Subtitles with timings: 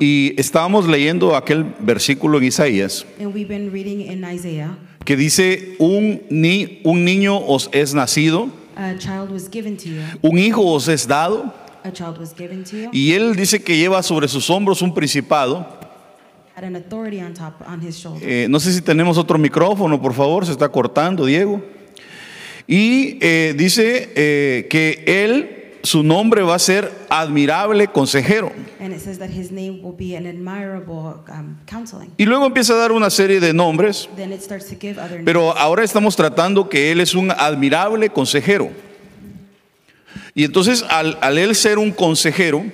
[0.00, 3.06] Y estábamos leyendo aquel versículo en Isaías
[5.04, 10.00] que dice, un, ni, un niño os es nacido, a child was given to you,
[10.22, 11.52] un hijo os es dado,
[11.84, 14.94] a child was given to you, y él dice que lleva sobre sus hombros un
[14.94, 15.66] principado.
[16.56, 18.22] had an authority on top, on his shoulder.
[18.22, 21.60] Eh, no sé si tenemos otro micrófono, por favor, se está cortando, Diego.
[22.66, 28.50] Y eh, dice eh, que él, su nombre va a ser admirable consejero.
[28.80, 31.22] And it says that his name will be an admirable
[31.66, 32.10] counseling.
[32.18, 35.12] Y luego empieza a dar una serie de nombres, Then it starts to give other
[35.12, 35.24] names.
[35.24, 38.70] pero ahora estamos tratando que él es un admirable consejero.
[40.34, 42.64] Y entonces al, al él ser un consejero,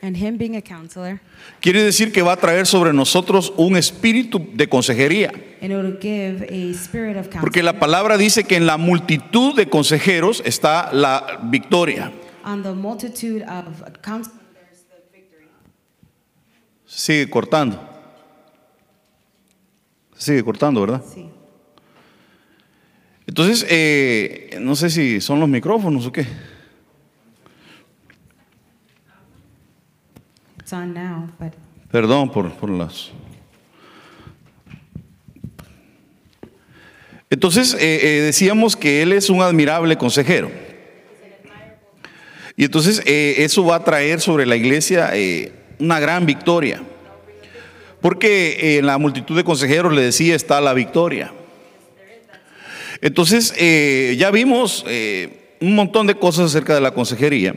[0.00, 1.18] And him being a counselor,
[1.60, 5.32] quiere decir que va a traer sobre nosotros un espíritu de consejería.
[5.60, 9.56] and it will give a spirit of Porque la palabra dice que en la multitud
[9.56, 12.12] de consejeros está la victoria.
[12.48, 14.86] On the multitude of counselors,
[16.86, 17.78] Sigue cortando.
[20.16, 21.04] Sigue cortando, ¿verdad?
[21.04, 21.28] sí.
[23.26, 26.26] Entonces, eh, no sé si son los micrófonos o qué.
[30.58, 31.52] It's on now, but
[31.92, 33.10] Perdón por, por las...
[37.28, 40.67] Entonces, eh, eh, decíamos que Él es un admirable consejero.
[42.58, 46.82] Y entonces eh, eso va a traer sobre la iglesia eh, una gran victoria.
[48.00, 51.32] Porque eh, en la multitud de consejeros, le decía, está la victoria.
[53.00, 53.54] Entonces,
[54.18, 54.84] ya vimos
[55.60, 57.54] un montón de cosas acerca de la consejería.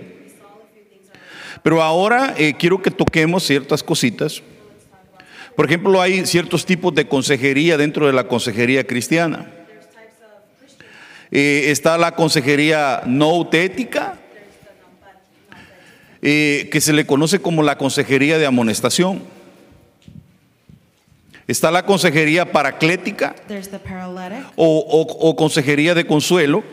[1.64, 4.44] Pero ahora quiero que toquemos ciertas cositas.
[5.56, 9.52] Por ejemplo, hay ciertos tipos de consejería dentro de la consejería cristiana.
[11.32, 14.20] Está la consejería noutética,
[16.22, 19.22] eh, que se le conoce como la consejería de amonestación.
[21.47, 23.36] Está la consejería paraclética
[24.55, 26.64] o, o- o consejería de consuelo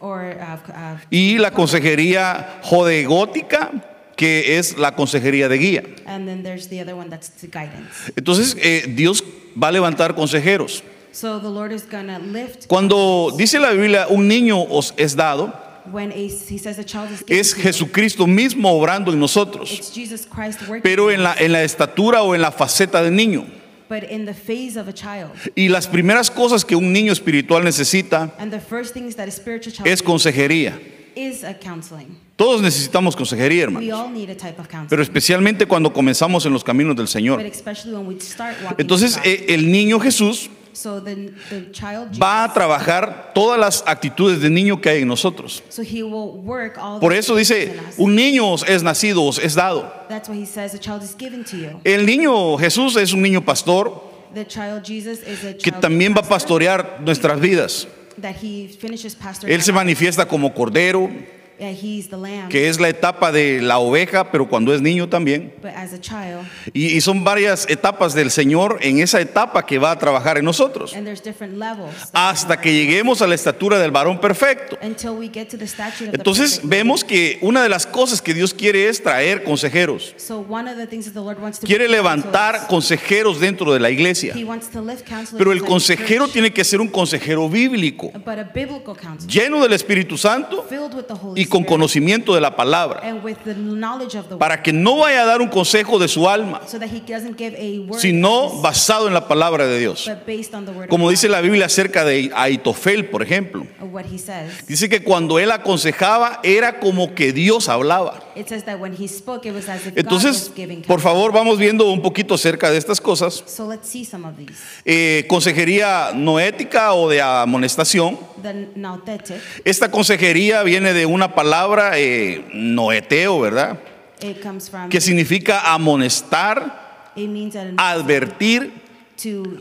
[0.00, 3.70] or uh, uh, y la consejería jodegótica,
[4.16, 5.82] que es la consejería de guía.
[6.06, 7.88] and then there's the other one that's the guidance.
[8.16, 9.22] Entonces, eh, Dios
[9.56, 10.82] va a levantar consejeros.
[11.12, 15.54] So the Lord is gonna lift Cuando dice la Biblia, un niño os es dado,
[15.90, 20.26] when a, he says the child is es Jesucristo mismo obrando en nosotros, It's Jesus
[20.26, 20.82] Christ working.
[20.82, 23.44] pero en la, en la estatura o en la faceta de niño.
[23.88, 25.30] but in the phase of a child.
[25.54, 29.30] Y las primeras cosas que un niño espiritual necesita And the first things that a
[29.30, 30.78] spiritual child es consejería.
[31.14, 32.16] is a counseling.
[32.36, 33.84] Todos necesitamos consejería, hermanos.
[34.88, 37.40] Pero especialmente cuando comenzamos en los caminos del but Señor.
[37.42, 42.44] especially when we start walking Entonces, eh, el niño Jesús so the, the child va
[42.44, 45.62] a Jesus, trabajar todas las actitudes de niño que hay en nosotros.
[45.68, 49.92] so he will work all Por eso dice, un niño es nacido, os es dado.
[50.08, 51.80] That's why he says the child is given to you.
[51.84, 56.12] El niño Jesús es un niño pastor The child Jesus is a que child también
[56.14, 57.86] va a pastor pastorear nuestras vidas.
[58.18, 59.16] that he finishes.
[59.46, 61.10] Él se manifiesta como cordero,
[62.48, 65.52] Que es la etapa de la oveja, pero cuando es niño también.
[65.62, 69.78] But as a child, Y, y son varias etapas del Señor en esa etapa que
[69.78, 70.94] va a trabajar en nosotros.
[70.94, 71.92] and there's different levels.
[72.12, 74.76] Hasta que lleguemos a la estatura del varón perfecto.
[74.82, 78.20] until we get to the statute of the Entonces vemos que una de las cosas
[78.20, 80.14] que Dios quiere es traer consejeros.
[80.16, 83.80] So one of the things that the Lord wants to Quiere levantar consejeros dentro de
[83.80, 84.34] la iglesia.
[84.34, 88.38] He wants to lift counselors Pero el consejero tiene que ser un consejero bíblico, but
[88.38, 92.40] a biblical counselor lleno del Espíritu Santo filled with the Holy y con conocimiento de
[92.40, 93.02] la palabra,
[94.38, 96.62] para que no vaya a dar un consejo de su alma,
[97.98, 100.10] sino basado en la palabra de Dios.
[100.88, 103.66] Como dice la Biblia acerca de Aitofel, por ejemplo.
[104.66, 108.18] Dice que cuando él aconsejaba era como que Dios hablaba.
[109.94, 110.50] Entonces,
[110.86, 113.44] por favor, vamos viendo un poquito acerca de estas cosas.
[114.86, 118.18] Eh, consejería noética o de amonestación.
[119.64, 123.78] Esta consejería viene de una palabra eh, noeteo, ¿verdad?
[124.22, 128.72] it comes from, Que significa amonestar, it means that advertir.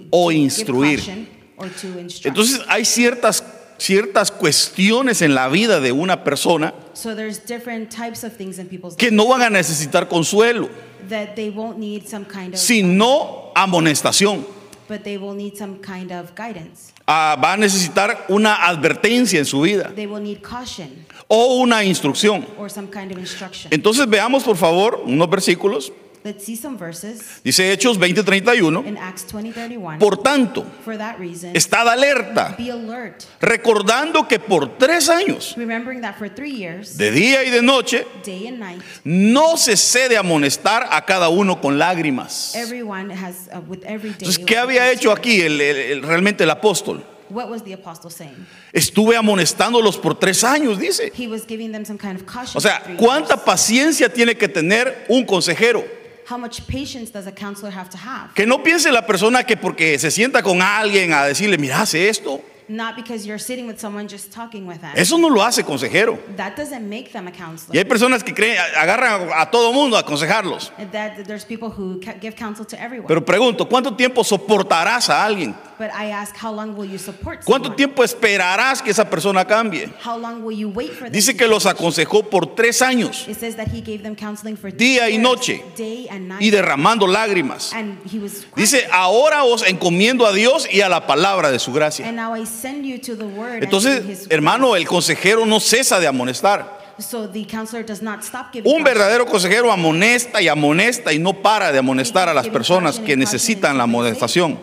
[0.09, 0.99] o instruir.
[0.99, 2.25] caution or to instruct.
[2.25, 3.43] Entonces hay ciertas,
[3.77, 8.67] ciertas cuestiones en la vida de una persona so there's different types of things in
[8.67, 10.69] people's que no van a necesitar consuelo,
[11.07, 14.45] kind of sino amonestación.
[14.87, 19.45] but they will need some kind of guidance Ah, va a necesitar una advertencia en
[19.45, 20.89] su vida they will need caution
[21.27, 22.45] o una instrucción.
[22.57, 25.91] or some kind of instruction Entonces veamos por favor unos versículos.
[26.23, 28.85] Let's see some verses Dice Hechos 20:31.
[28.87, 29.97] in Acts 20:31.
[29.97, 35.55] Por tanto, For that reason, estad alerta, be alert, recordando que por tres años,
[36.01, 40.17] that for three years, de día y de noche, day and night, no cesé de
[40.17, 42.53] amonestar a cada uno con lágrimas.
[42.55, 44.27] has uh, with every day.
[44.27, 47.03] Entonces, ¿qué había hecho aquí el- el- el- realmente el apóstol?
[47.31, 48.45] What was the apostle saying?
[48.73, 51.11] Estuve amonestándolos por tres años, dice.
[51.17, 52.55] He was giving them some kind of.
[52.55, 56.00] O sea, ¿cuánta paciencia tiene que tener un consejero?
[56.31, 58.33] How much patience does a counselor have to have?
[58.33, 62.07] Que no piense la persona que porque se sienta con alguien a decirle, mira, hace
[62.07, 62.41] esto.
[62.69, 64.93] Not because you're sitting with someone just talking with them.
[64.95, 66.17] Eso no lo hace consejero.
[66.37, 67.77] That doesn't make them a Y counselor.
[67.77, 70.71] hay personas que creen, agarran a, a todo mundo a aconsejarlos.
[70.93, 73.07] That there's people who give counsel to everyone.
[73.09, 75.53] Pero pregunto, ¿cuánto tiempo soportarás a alguien?
[75.81, 77.75] But I ask, how long will you support ¿Cuánto someone?
[77.75, 79.89] tiempo esperarás que esa persona cambie?
[80.05, 81.11] How long will you wait for them?
[81.11, 84.71] Dice que los aconsejó por tres años, It says that he gave them counseling for
[84.71, 85.63] Día y years, noche.
[85.75, 86.41] day and night.
[86.41, 87.73] y derramando lágrimas.
[87.73, 91.73] and he was Dice, ahora os encomiendo a Dios y a la palabra de su
[91.73, 92.05] gracia.
[92.07, 93.53] and now I send you to the word.
[93.63, 96.79] and to Entonces, his hermano, el consejero no cesa de amonestar.
[96.99, 98.93] So the counselor does not stop giving Un counsel.
[98.93, 103.75] verdadero consejero amonesta y amonesta y no para de amonestar a las personas que necesitan
[103.77, 104.59] la amonestación.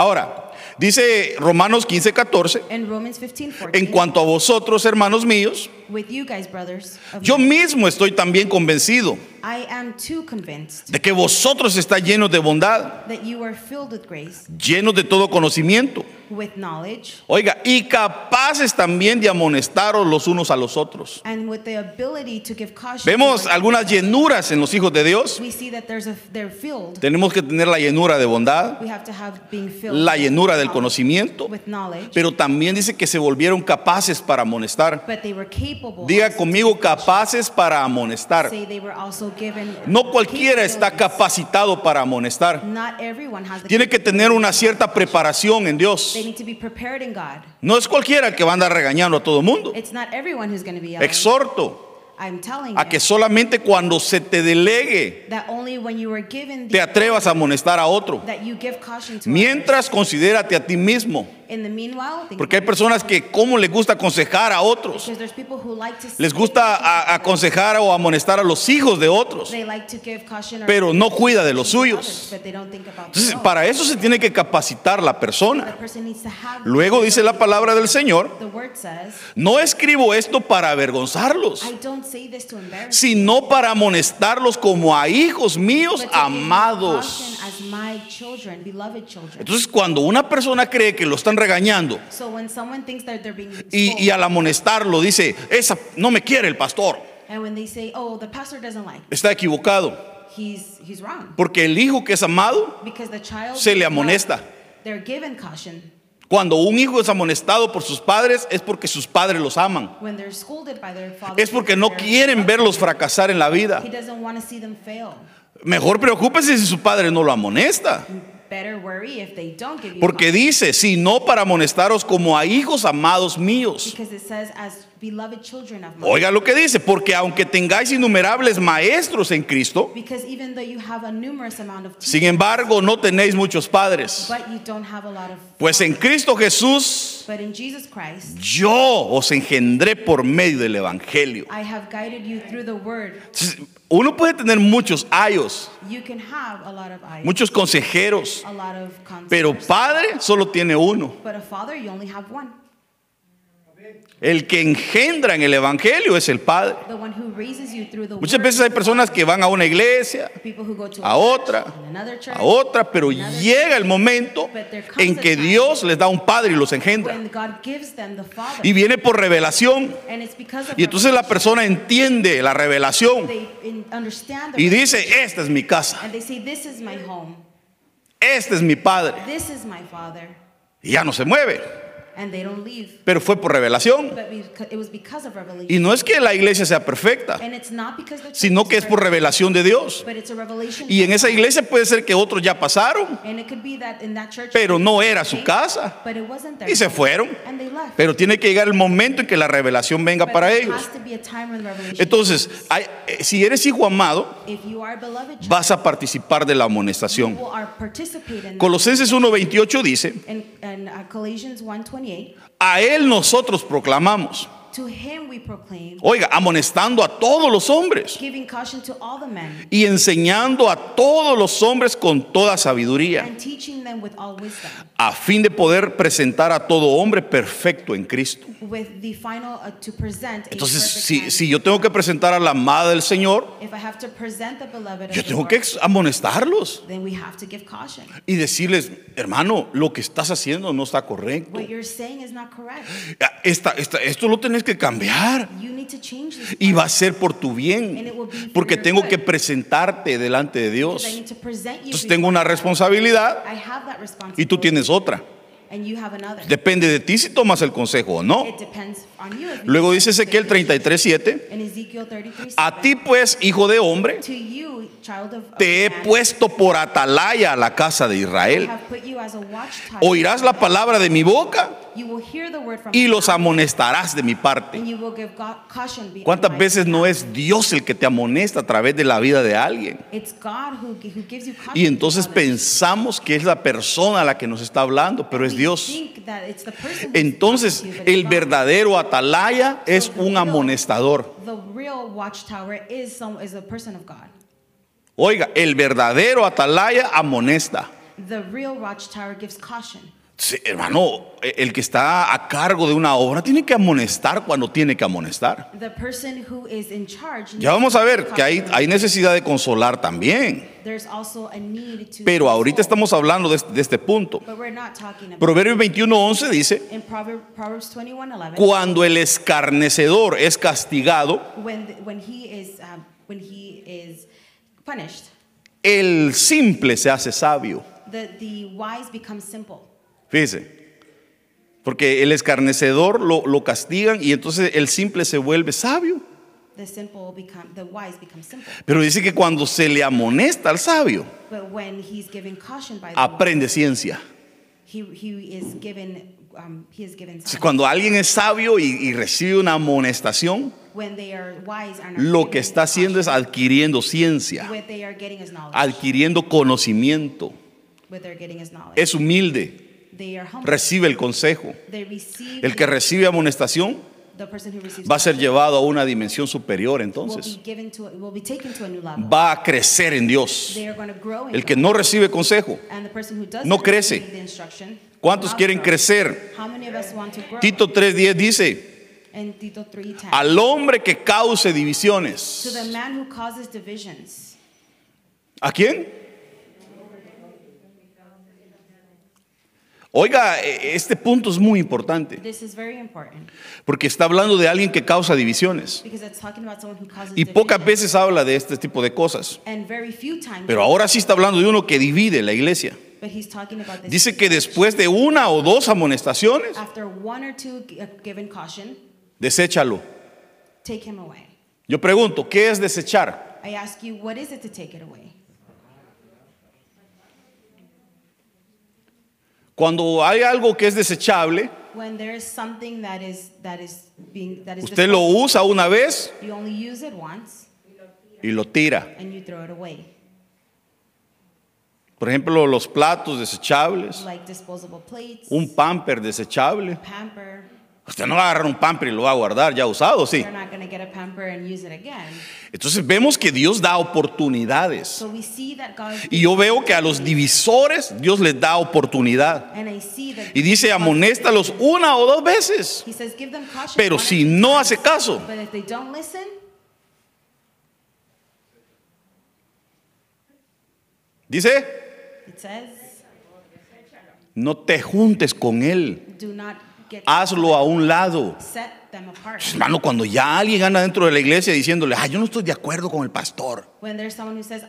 [0.00, 5.68] Ahora, dice Romanos 15, 14, In Romans 15, 14, en cuanto a vosotros, hermanos míos,
[5.90, 11.00] with you guys, brothers, of yo mismo estoy también convencido I am too convinced de
[11.00, 15.28] que vosotros estáis llenos de bondad, that you are filled with grace, llenos de todo
[15.28, 16.04] conocimiento.
[16.30, 21.20] with knowledge, Oiga, y capaces también de amonestaros los unos a los otros.
[21.24, 23.00] and with the ability to give caution.
[23.04, 25.40] Vemos to one algunas llenuras en los hijos de Dios.
[25.40, 27.00] We see that there's a they're filled.
[27.00, 29.96] Tenemos que tener la llenura de bondad, We have to have being filled.
[29.96, 35.04] la llenura del conocimiento, knowledge, pero también dice que se volvieron capaces para amonestar.
[35.08, 35.48] but they were.
[36.06, 38.50] Diga conmigo, capaces para amonestar.
[39.86, 42.62] No cualquiera está capacitado para amonestar.
[43.66, 46.12] Tiene que tener una cierta preparación en Dios.
[46.12, 47.42] They need to be prepared in God.
[47.60, 49.72] No es cualquiera el que va a andar regañando a todo el mundo.
[49.74, 51.08] It's not everyone who's going to be yelling.
[51.08, 51.89] Exhorto
[52.76, 55.26] a que you solamente cuando se te delegue
[56.68, 58.22] te atrevas a amonestar a otro.
[58.26, 61.26] that you give caution to Mientras considérate a ti mismo.
[62.38, 65.10] Porque hay personas que como les gusta aconsejar a otros.
[66.16, 69.52] Les gusta aconsejar o amonestar a los hijos de otros.
[70.66, 72.00] Pero no cuida de los suyos.
[72.00, 75.76] others, but they don't think about Entonces, para eso se tiene que capacitar la persona.
[76.64, 78.30] Luego dice la palabra del Señor,
[79.34, 81.62] no escribo esto para avergonzarlos,
[82.90, 87.38] Sino para amonestarlos como a hijos míos amados.
[89.38, 91.98] Entonces, cuando una persona cree que lo están regañando
[93.70, 96.98] y, y al amonestarlo dice, esa no me quiere el pastor,
[97.94, 98.18] "Oh,
[99.10, 100.10] está equivocado.
[100.36, 102.80] he's he's wrong Porque el hijo que es amado,
[103.54, 104.40] Se le amonesta.
[104.84, 105.82] They're given caution
[106.30, 109.98] cuando un hijo es amonestado por sus padres, es porque sus padres los aman.
[111.36, 113.82] Es porque no quieren verlos fracasar en la vida.
[113.84, 115.08] He doesn't want to see them fail.
[115.64, 118.06] Mejor preocúpese si su padre no lo amonesta.
[118.50, 122.44] Better worry if they don't give you Porque dice, si no para amonestaros como a
[122.44, 123.92] hijos amados míos.
[123.92, 126.10] because it says as beloved children of mine.
[126.10, 129.94] Oiga lo que dice, porque aunque tengáis innumerables maestros en Cristo,
[131.98, 134.26] sin embargo no tenéis muchos padres.
[134.28, 138.36] but you don't have a lot of Pues en Cristo Jesús but in Jesus Christ
[138.38, 138.72] yo
[139.10, 141.46] os engendré por medio del Evangelio.
[143.92, 145.68] Uno puede tener muchos ayos,
[147.24, 148.44] muchos consejeros,
[149.28, 151.12] pero padre solo tiene uno.
[151.24, 152.52] but a father you only have one.
[154.20, 156.76] El que engendra en el Evangelio es el Padre.
[158.20, 160.30] Muchas veces hay personas que van a una iglesia,
[161.02, 161.64] a otra,
[162.34, 164.50] a otra, pero llega el momento
[164.98, 167.16] en que Dios les da un Padre y los engendra.
[168.62, 169.94] Y viene por revelación.
[170.76, 173.26] Y entonces la persona entiende la revelación
[174.56, 175.98] y dice, esta es mi casa,
[178.20, 179.14] este es mi Padre.
[180.82, 181.89] Y ya no se mueve,
[182.20, 182.88] And they don't leave.
[183.04, 184.12] pero fue por revelación.
[184.70, 184.88] It was
[185.26, 185.32] of.
[185.70, 187.40] Y no es que la iglesia sea perfecta,
[188.32, 190.04] sino que es por revelación de Dios.
[190.86, 193.18] Y en esa iglesia puede ser que otros ya pasaron,
[194.52, 196.02] pero no era su casa.
[196.68, 197.30] Y se fueron.
[197.96, 200.90] Pero tiene que llegar el momento en que la revelación venga But para ellos.
[201.98, 207.36] Entonces, hay- eh, si eres hijo amado, beloved vas a participar de la amonestación.
[207.36, 208.56] that.
[208.58, 210.42] Colosenses 1.28 dice, uh,
[212.10, 217.68] Colossians 1:28, a Él nosotros proclamamos, To him we proclaim, Oiga, amonestando a todos los
[217.68, 222.56] hombres giving caution to all the men, y enseñando a todos los hombres con toda
[222.56, 227.22] sabiduría, and teaching them with all wisdom, a fin de poder presentar a todo hombre
[227.22, 228.46] perfecto en Cristo.
[228.60, 232.50] with the final uh, to present Entonces, si, si yo tengo que presentar a la
[232.50, 236.84] amada del Señor, If I have to present the beloved yo tengo Lord, que amonestarlos
[236.86, 238.04] then we have to give caution.
[238.26, 241.58] y decirles, hermano, lo que estás haciendo no está correcto.
[241.58, 242.86] What you're saying is not correct.
[243.44, 245.48] Esta- esta- esto lo tenés que cambiar.
[245.60, 246.56] You need to change this.
[246.58, 248.12] Y va a ser por tu bien,
[248.52, 251.20] porque tengo que presentarte delante de because I Dios.
[251.20, 253.42] need to present you Entonces tengo una responsabilidad
[254.36, 255.22] Y tú tienes otra.
[256.48, 258.44] Depende de ti si tomas el consejo o no.
[259.64, 261.00] Luego dice Ezequiel the decision.
[261.20, 264.20] 33:7, In Ezekiel 33, a ti pues, hijo de hombre,
[265.58, 268.68] te he puesto por atalaya a la casa de Israel.
[270.00, 271.70] Oirás la palabra de mi boca
[272.92, 274.82] y los amonestarás de mi parte.
[276.22, 279.56] ¿Cuántas veces no es Dios el que te amonesta a través de la vida de
[279.56, 279.98] alguien?
[281.74, 285.56] Y entonces pensamos que es la persona a la que nos está hablando, pero es
[285.56, 285.92] Dios.
[287.12, 289.09] Entonces, el verdadero atalaya
[289.86, 291.24] es un amonestador.
[291.44, 294.28] The real watchtower is some is a person of God.
[295.16, 297.86] Oiga, el verdadero atalaya amonesta.
[298.28, 300.00] The real watchtower gives caution.
[300.40, 304.96] Sí, hermano, el que está a cargo de una obra tiene que amonestar cuando tiene
[304.96, 305.70] que amonestar.
[307.58, 310.66] Ya vamos a ver que hay, hay necesidad de consolar también.
[312.24, 314.40] Pero ahorita estamos hablando de este, de este punto.
[315.38, 321.76] Proverbios 21:11 dice, in Proverbs, Proverbs 21:11, cuando el escarnecedor es castigado, um,
[325.82, 327.84] el simple se hace sabio.
[328.10, 329.89] the the wise become simple.
[330.30, 330.80] Fíjese.
[331.82, 336.20] Porque el escarnecedor lo, lo castigan y entonces el simple se vuelve sabio.
[336.76, 338.66] The simple become the wise become simple.
[338.86, 343.12] Pero dice que cuando se le amonesta al sabio, But when he's given caution by
[343.12, 344.20] the aprende ciencia.
[344.86, 347.42] he he is given um, he is given.
[347.60, 352.22] Cuando alguien es sabio y, y recibe una amonestación, When they are wise and are
[352.22, 354.70] lo que está haciendo es adquiriendo ciencia,
[355.72, 357.52] adquiriendo conocimiento.
[358.96, 359.89] Es humilde.
[360.64, 361.74] Recibe el consejo.
[362.62, 363.98] El que recibe amonestación
[365.10, 367.58] va a ser llevado a una dimensión superior entonces.
[369.32, 370.78] Va a crecer en Dios.
[371.52, 372.78] El que no recibe consejo,
[373.64, 374.46] no crece.
[375.20, 376.54] ¿cuántos quieren crecer?
[377.60, 378.90] Tito 3.10 dice,
[379.32, 382.90] and Tito 3:10 al hombre que cause to the divisiones.
[382.92, 384.56] man who causes divisions.
[385.60, 386.19] ¿A quién?
[390.12, 393.48] Oiga, e- este punto es muy importante, This is very important
[393.84, 396.00] porque está hablando de alguien que causa divisiones.
[396.02, 397.86] because it's talking about someone who causes Y pocas divisions.
[398.02, 399.60] veces habla de este tipo de cosas.
[399.66, 402.96] and very few times Pero ahora sí está hablando de uno que divide la iglesia.
[403.20, 407.46] but he's talking about this Dice que después de una o dos amonestaciones, after one
[407.48, 408.96] or two gi- given caution
[409.38, 410.00] deséchalo.
[410.82, 411.46] take him away.
[411.86, 413.60] Yo pregunto, ¿qué es desechar?
[413.64, 415.34] I ask you what is it to take it away?
[419.80, 424.62] Cuando hay algo que es desechable, When there is something that is that is being
[424.66, 427.66] that is usted lo usa una vez you only use it once
[428.42, 429.16] y lo tira.
[429.18, 430.14] and you throw it away.
[432.18, 436.96] Por ejemplo, los platos desechables, Like disposable plates, un pamper desechable.
[436.96, 437.64] pamper.
[438.10, 440.44] Usted no va a agarrar un pamper y lo va a guardar ya usado, sí.
[442.72, 445.06] Entonces vemos que Dios da oportunidades.
[445.06, 448.78] So we see that God Y yo veo que a los divisores Dios les da
[448.78, 449.72] oportunidad.
[449.76, 453.04] and I see that Y dice, amonéstalos una o dos veces.
[453.94, 456.48] Pero si no hace caso, But if they don't listen,
[461.48, 461.86] dice,
[464.56, 466.26] no te juntes con él.
[467.26, 468.56] Hazlo a un lado.
[468.58, 469.62] set them apart.
[469.72, 472.72] Hermano, cuando ya alguien anda dentro de la iglesia diciéndole, ah, yo no estoy de
[472.72, 473.88] acuerdo con el pastor.
[474.00, 474.84] Says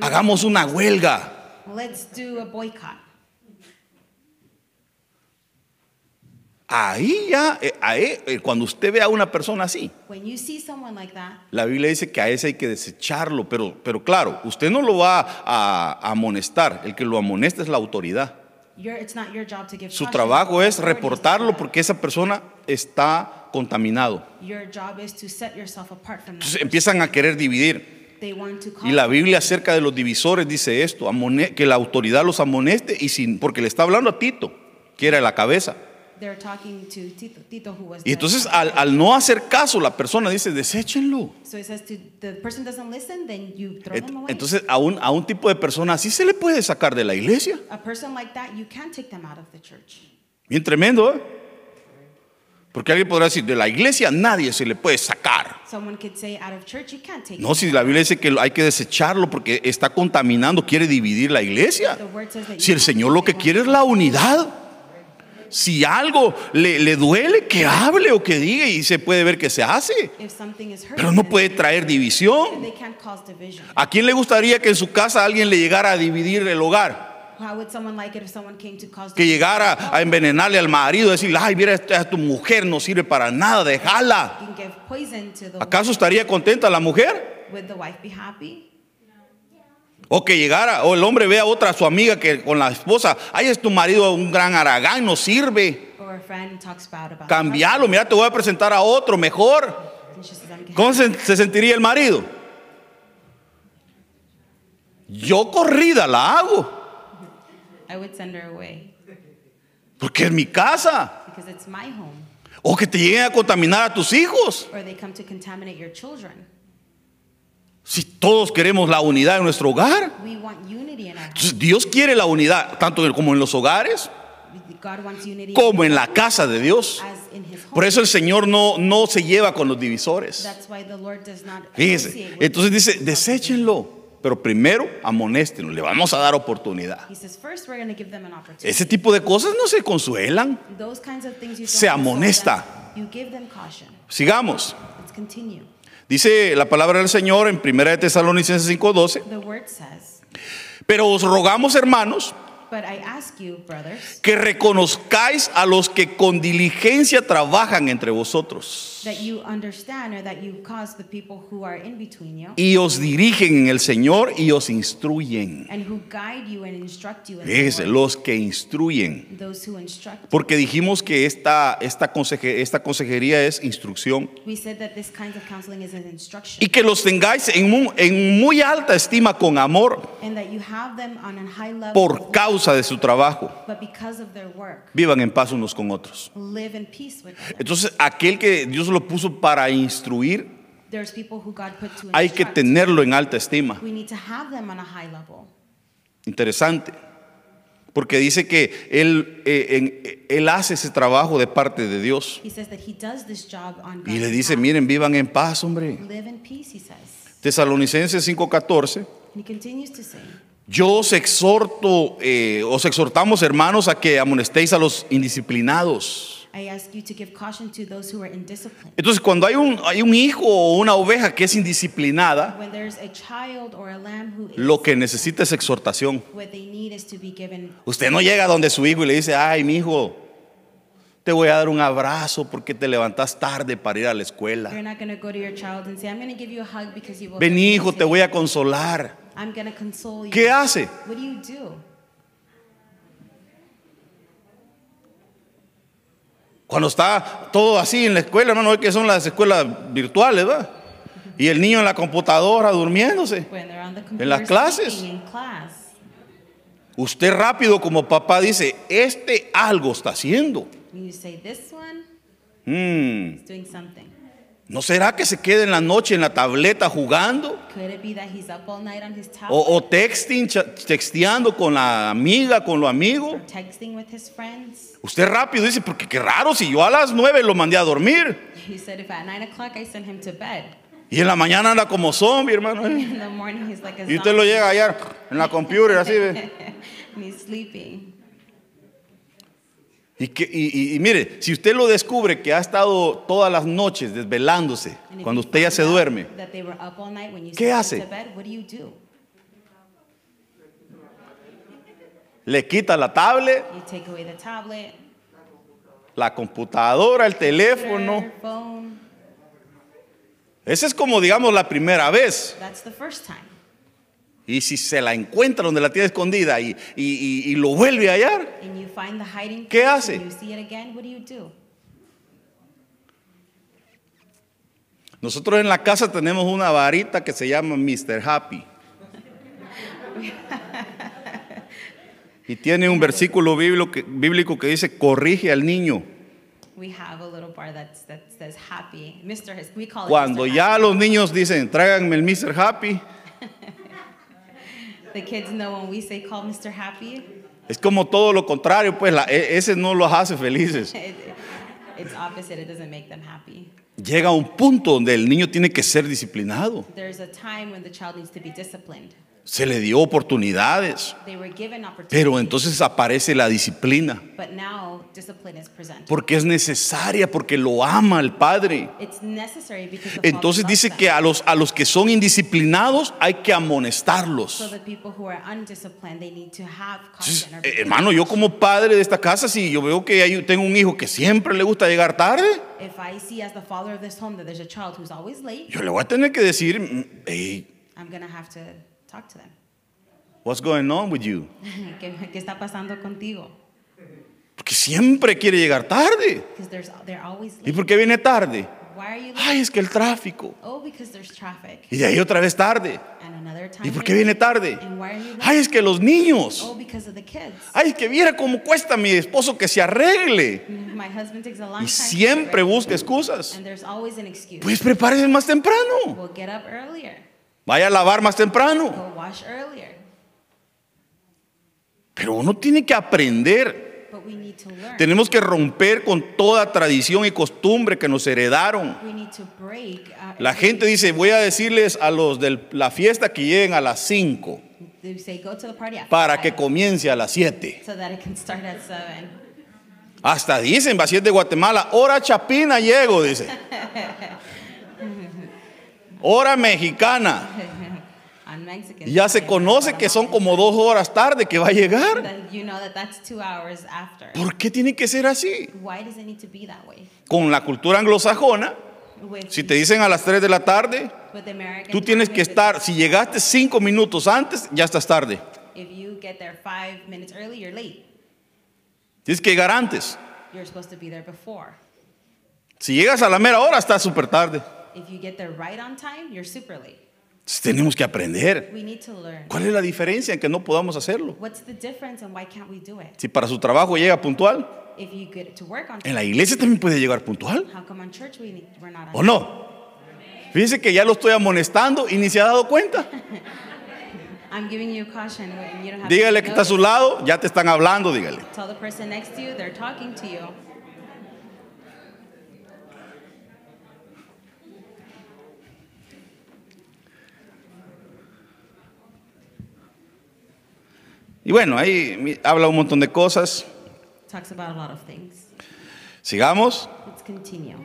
[0.00, 1.64] Hagamos una huelga.
[1.74, 2.98] let's do a boycott.
[6.74, 10.58] Ahí ya, eh, ahí, eh, cuando usted ve a una persona así, When you see
[10.58, 14.40] someone like that, la Biblia dice que a ese hay que desecharlo, pero, pero claro,
[14.44, 18.41] usted no lo va a, a amonestar, el que lo amonesta es la autoridad.
[18.76, 23.48] You're, it's not your job to give Su trabajo es reportarlo porque esa persona está
[23.52, 24.26] contaminado.
[24.40, 26.46] Your job is to set yourself apart from that.
[26.46, 28.02] Entonces empiezan a querer dividir.
[28.84, 31.10] Y la Biblia acerca de los divisores dice esto,
[31.56, 34.52] que la autoridad los amoneste y sin, porque le está hablando a Tito,
[34.96, 35.76] que era la cabeza.
[36.22, 39.96] They're talking to Tito, Tito who was Y entonces al, al no hacer caso, la
[39.96, 41.32] persona dice, deséchenlo.
[41.42, 44.30] So it says to the person doesn't listen, then you throw Et- them away.
[44.30, 47.16] Entonces a un, a un tipo de persona así se le puede sacar de la
[47.16, 47.58] iglesia.
[47.70, 50.00] a person like that, you can't take them out of the church.
[50.48, 51.20] Bien tremendo, ¿eh?
[52.70, 55.60] Porque alguien podrá decir, de la iglesia nadie se le puede sacar.
[55.68, 58.34] Someone could say out of church, you can't take No, si la Biblia dice que
[58.38, 61.98] hay que desecharlo porque está contaminando, quiere dividir la iglesia.
[62.58, 64.61] Si el Señor lo que quiere es la unidad.
[65.52, 69.50] Si algo le, le duele, que hable o que diga y se puede ver que
[69.50, 70.10] se hace.
[70.96, 72.48] Pero no puede traer división.
[73.74, 77.12] ¿A quién le gustaría que en su casa alguien le llegara a dividir el hogar?
[77.38, 80.68] How would someone like it if someone came to cause Que llegara a envenenarle al
[80.68, 84.38] marido, decirle, ay, mira, esta, tu mujer no sirve para nada, déjala.
[85.58, 87.48] ¿Acaso estaría contenta la mujer?
[87.52, 88.70] Would the wife be happy?
[90.14, 93.16] O que llegara, o el hombre vea a otra su amiga que con la esposa,
[93.32, 95.94] ay, es tu marido un gran aragán, no sirve.
[95.98, 99.64] A Cambialo, mira, te voy a presentar a otro mejor.
[99.64, 102.22] husband, and she says, "I'm ¿Cómo se, se sentiría el marido?
[105.08, 106.70] Yo corrida la hago,
[107.88, 108.94] I would send her away
[109.96, 111.22] porque es mi casa.
[111.24, 112.22] because it's my home.
[112.60, 114.68] O que te lleguen a contaminar a tus hijos.
[114.74, 116.52] Or they come to contaminate your children.
[117.84, 120.12] Si todos queremos la unidad en nuestro hogar.
[120.24, 121.26] We want unity in our home.
[121.28, 124.10] Entonces Dios quiere la unidad, tanto como en los hogares,
[124.82, 127.02] God wants unity como en la casa de Dios.
[127.72, 130.42] Por eso el Señor no, no se lleva con los divisores.
[130.42, 133.88] That's why the Lord does not Fíjese, entonces dice, deséchenlo,
[134.20, 137.08] pero primero amonéstenlo, le vamos a dar oportunidad.
[137.08, 138.68] He says, first we're going to give them an opportunity.
[138.68, 140.58] Ese tipo de cosas no se consuelan.
[140.78, 142.64] Those kinds of things you Se amonesta.
[142.94, 143.88] them, You give them caution.
[144.08, 144.74] Sigamos.
[146.12, 150.20] Dice la palabra del Señor en 1 de Tesalonicenses 5:12, The word says,
[150.84, 152.34] pero os rogamos, hermanos,
[152.72, 159.02] But I ask you, brothers, que reconozcáis a los que con diligencia trabajan entre vosotros
[159.04, 162.76] that you understand or that you cause the people who are in between you y
[162.78, 165.66] os dirigen en el Señor y os instruyen.
[165.70, 167.88] and who guide you and instruct you in the Fíjese, word.
[167.92, 169.36] los que instruyen.
[169.38, 170.26] Those who instruct.
[170.30, 174.30] Porque dijimos que esta, esta, conseje- esta consejería es instrucción.
[174.46, 177.68] We said that this kind of counseling is an instruction Y que los tengáis en,
[177.68, 181.72] mu- en muy alta estima con amor and that you have them on a high
[181.72, 182.30] level por
[182.62, 183.50] causa de su trabajo.
[184.94, 186.30] Vivan en paz unos con otros.
[187.58, 190.46] Entonces, aquel que Dios lo puso para instruir,
[192.12, 193.80] hay que tenerlo en alta estima.
[193.82, 195.46] We need to have them on a high level.
[196.26, 196.92] Interesante.
[197.92, 202.40] Porque dice que él, eh, en- él hace ese trabajo de parte de Dios.
[204.06, 205.98] Y le dice, miren, vivan en paz, hombre.
[207.42, 209.04] Tesalonicenses 5:14.
[210.66, 216.42] Yo os exhorto, eh, os exhortamos, hermanos, a que amonestéis a los indisciplinados.
[216.54, 218.92] I ask you to give caution to those who are indisciplined.
[218.96, 222.58] Entonces, cuando hay un, hay un hijo o una oveja que es indisciplinada,
[224.56, 226.22] lo que necesita es exhortación.
[227.86, 230.14] Usted no llega donde su hijo y le dice, ay, mi hijo,
[231.22, 234.70] te voy a dar un abrazo porque te levantas tarde para ir a la escuela.
[237.40, 239.21] Ven, hijo, te voy a consolar.
[239.36, 240.30] I'm going to console you.
[240.30, 240.88] ¿Qué hace?
[241.06, 241.76] What do you do?
[246.66, 250.70] Cuando está todo así en la escuela, hermano, ve que son las escuelas virtuales, ¿va?
[251.36, 253.46] Y el niño en la computadora durmiéndose.
[253.50, 255.04] When they're on the En las clases.
[255.30, 255.72] class.
[256.96, 260.66] Usted rápido como papá dice, este algo está haciendo.
[261.10, 262.04] Say, this one
[262.64, 264.11] Mm, doing something.
[264.72, 267.60] ¿No será que se quede en la noche en la tableta jugando?
[269.50, 270.48] O, o texting,
[270.86, 273.32] texteando con la amiga, con lo amigo.
[273.32, 274.94] or texting with his friends?
[275.02, 278.34] Usted rápido dice, porque qué raro, si yo a las nueve lo mandé a dormir.
[278.66, 280.64] He said, if at 9 o'clock I send him to bed,
[281.10, 282.88] Y en la mañana anda como zombie, hermano.
[284.08, 284.96] Y usted lo llega allá
[285.30, 286.50] en la computer así, ¿ve?
[290.22, 293.66] Y, que, y, y- y mire, si usted lo descubre que ha estado todas las
[293.66, 296.28] noches desvelándose, cuando usted ya se duerme,
[297.56, 297.96] ¿Qué hace?
[297.96, 298.92] them to bed, what do you do?
[302.44, 304.94] le quita la tablet, You take away the tablet,
[306.14, 308.24] la computadora, el teléfono.
[310.64, 312.54] Esa es como, digamos, la primera vez.
[312.60, 313.42] That's the first time.
[314.46, 317.02] Y si se la encuentra donde la tiene escondida y, y-
[317.46, 318.60] y- y lo vuelve a hallar,
[319.68, 320.20] ¿Qué hace?
[325.20, 328.20] nosotros en la casa tenemos una varita que se llama Mr.
[328.28, 328.64] Happy.
[332.48, 336.02] Y tiene un versículo bíblico que, bíblico que dice, corrige al niño
[336.76, 339.20] We have a little bar that's, that says happy.
[339.24, 339.56] Mr.
[339.56, 342.52] Has, we call it Cuando ya los niños dicen, tráiganme el Mr.
[342.58, 343.00] Happy.
[345.12, 346.70] The kids know when we say call Mr.
[346.72, 347.22] Happy,
[347.68, 350.92] es como todo lo contrario, pues la- e- ese no los hace felices.
[350.94, 351.14] it,
[351.98, 352.58] it's opposite.
[352.58, 353.70] It doesn't make them happy.
[353.96, 356.84] Llega un punto donde el niño tiene que ser disciplinado.
[356.94, 359.14] There's a time when the child needs to be disciplined.
[359.44, 361.16] Se le dio oportunidades,
[362.08, 366.06] pero entonces aparece la disciplina, but now discipline is presented.
[366.06, 368.88] porque es necesaria, porque lo ama el Padre.
[369.00, 373.34] It's necessary because the Entonces dice que a los, a los que son indisciplinados hay
[373.42, 374.60] que amonestarlos.
[376.30, 380.64] Entonces, eh, hermano, yo como padre de esta casa, si yo veo que hay- tengo
[380.64, 382.46] un hijo que siempre le gusta llegar tarde,
[382.80, 385.40] If I see as the father of this home that there's a child who's always
[385.42, 388.60] late, yo le voy a tener que decir, mm, hey, I'm gonna have to
[389.12, 389.50] talk to them.
[390.42, 391.46] what's going on with you?
[392.00, 393.50] ¿Qué, qué está pasando contigo?
[394.56, 396.42] Porque siempre quiere llegar tarde.
[396.56, 398.66] Because there's they're always ¿Y por qué viene tarde?
[398.94, 399.40] Why are you late?
[399.40, 400.54] Ay, es que el tráfico.
[400.62, 401.80] Oh, because there's traffic.
[401.90, 403.00] Y de ahí otra vez tarde.
[403.22, 403.88] And another time.
[403.88, 404.78] ¿Y por qué viene tarde?
[404.80, 405.40] And why are you late?
[405.40, 406.62] Ay, es que los niños.
[406.62, 407.54] Oh, because of the kids.
[407.72, 410.66] Ay, es que viera cómo cuesta a mi esposo que se arregle.
[411.82, 413.58] Y siempre busca excusas.
[414.60, 416.04] Pues prepárese más temprano.
[416.06, 417.31] We'll.
[417.64, 419.12] Vaya a lavar más temprano.
[422.14, 424.08] Pero uno tiene que aprender.
[424.12, 424.96] But we need to learn.
[424.98, 428.90] Tenemos que romper con toda tradición y costumbre que nos heredaron.
[429.02, 433.80] Uh, La gente dice, voy a decirles a los de la fiesta que lleguen a
[433.80, 434.60] las 5
[435.00, 437.82] They say go to the party at para que comience a las 7.
[437.84, 439.28] so that it can start at seven.
[440.22, 443.48] Hasta dicen, va si es de Guatemala, hora chapina llego, dice.
[446.22, 447.48] Hora mexicana.
[449.06, 452.22] Ya se conoce que son como dos horas tarde que va a llegar.
[454.34, 455.70] ¿Por qué tiene que ser así?
[457.28, 458.74] Con la cultura anglosajona,
[459.48, 461.10] si te dicen a las 3 de la tarde,
[461.90, 465.38] tú tienes que estar, si llegaste 5 minutos antes, ya estás tarde.
[469.22, 470.18] Tienes que llegar antes.
[472.78, 474.60] Si llegas a la mera hora, estás súper tarde.
[474.94, 476.98] If you get there right on time, you're super late.
[477.62, 478.70] Tenemos que aprender.
[478.72, 479.48] We need to learn.
[479.48, 481.36] ¿Cuál es la diferencia en que no podamos hacerlo?
[481.40, 483.18] What's the difference and why can't we do it?
[483.18, 486.56] Si para su trabajo llega puntual, If you get to work on en la iglesia
[486.56, 487.66] también puede llegar puntual.
[489.12, 489.66] ¿O no?
[490.52, 493.08] Fíjese que ya lo estoy amonestando y ni se ha dado cuenta.
[494.52, 497.24] I'm giving you caution and you don't have Dígale to que está a su lado,
[497.24, 498.42] ya te están hablando, dígale.
[498.54, 500.48] Tell the person next to you, they're talking to you.
[511.44, 513.64] Y bueno, ahí habla un montón de cosas.
[514.30, 515.46] Talks about a lot of things.
[516.22, 516.88] Sigamos.
[517.06, 517.76] Let's continue.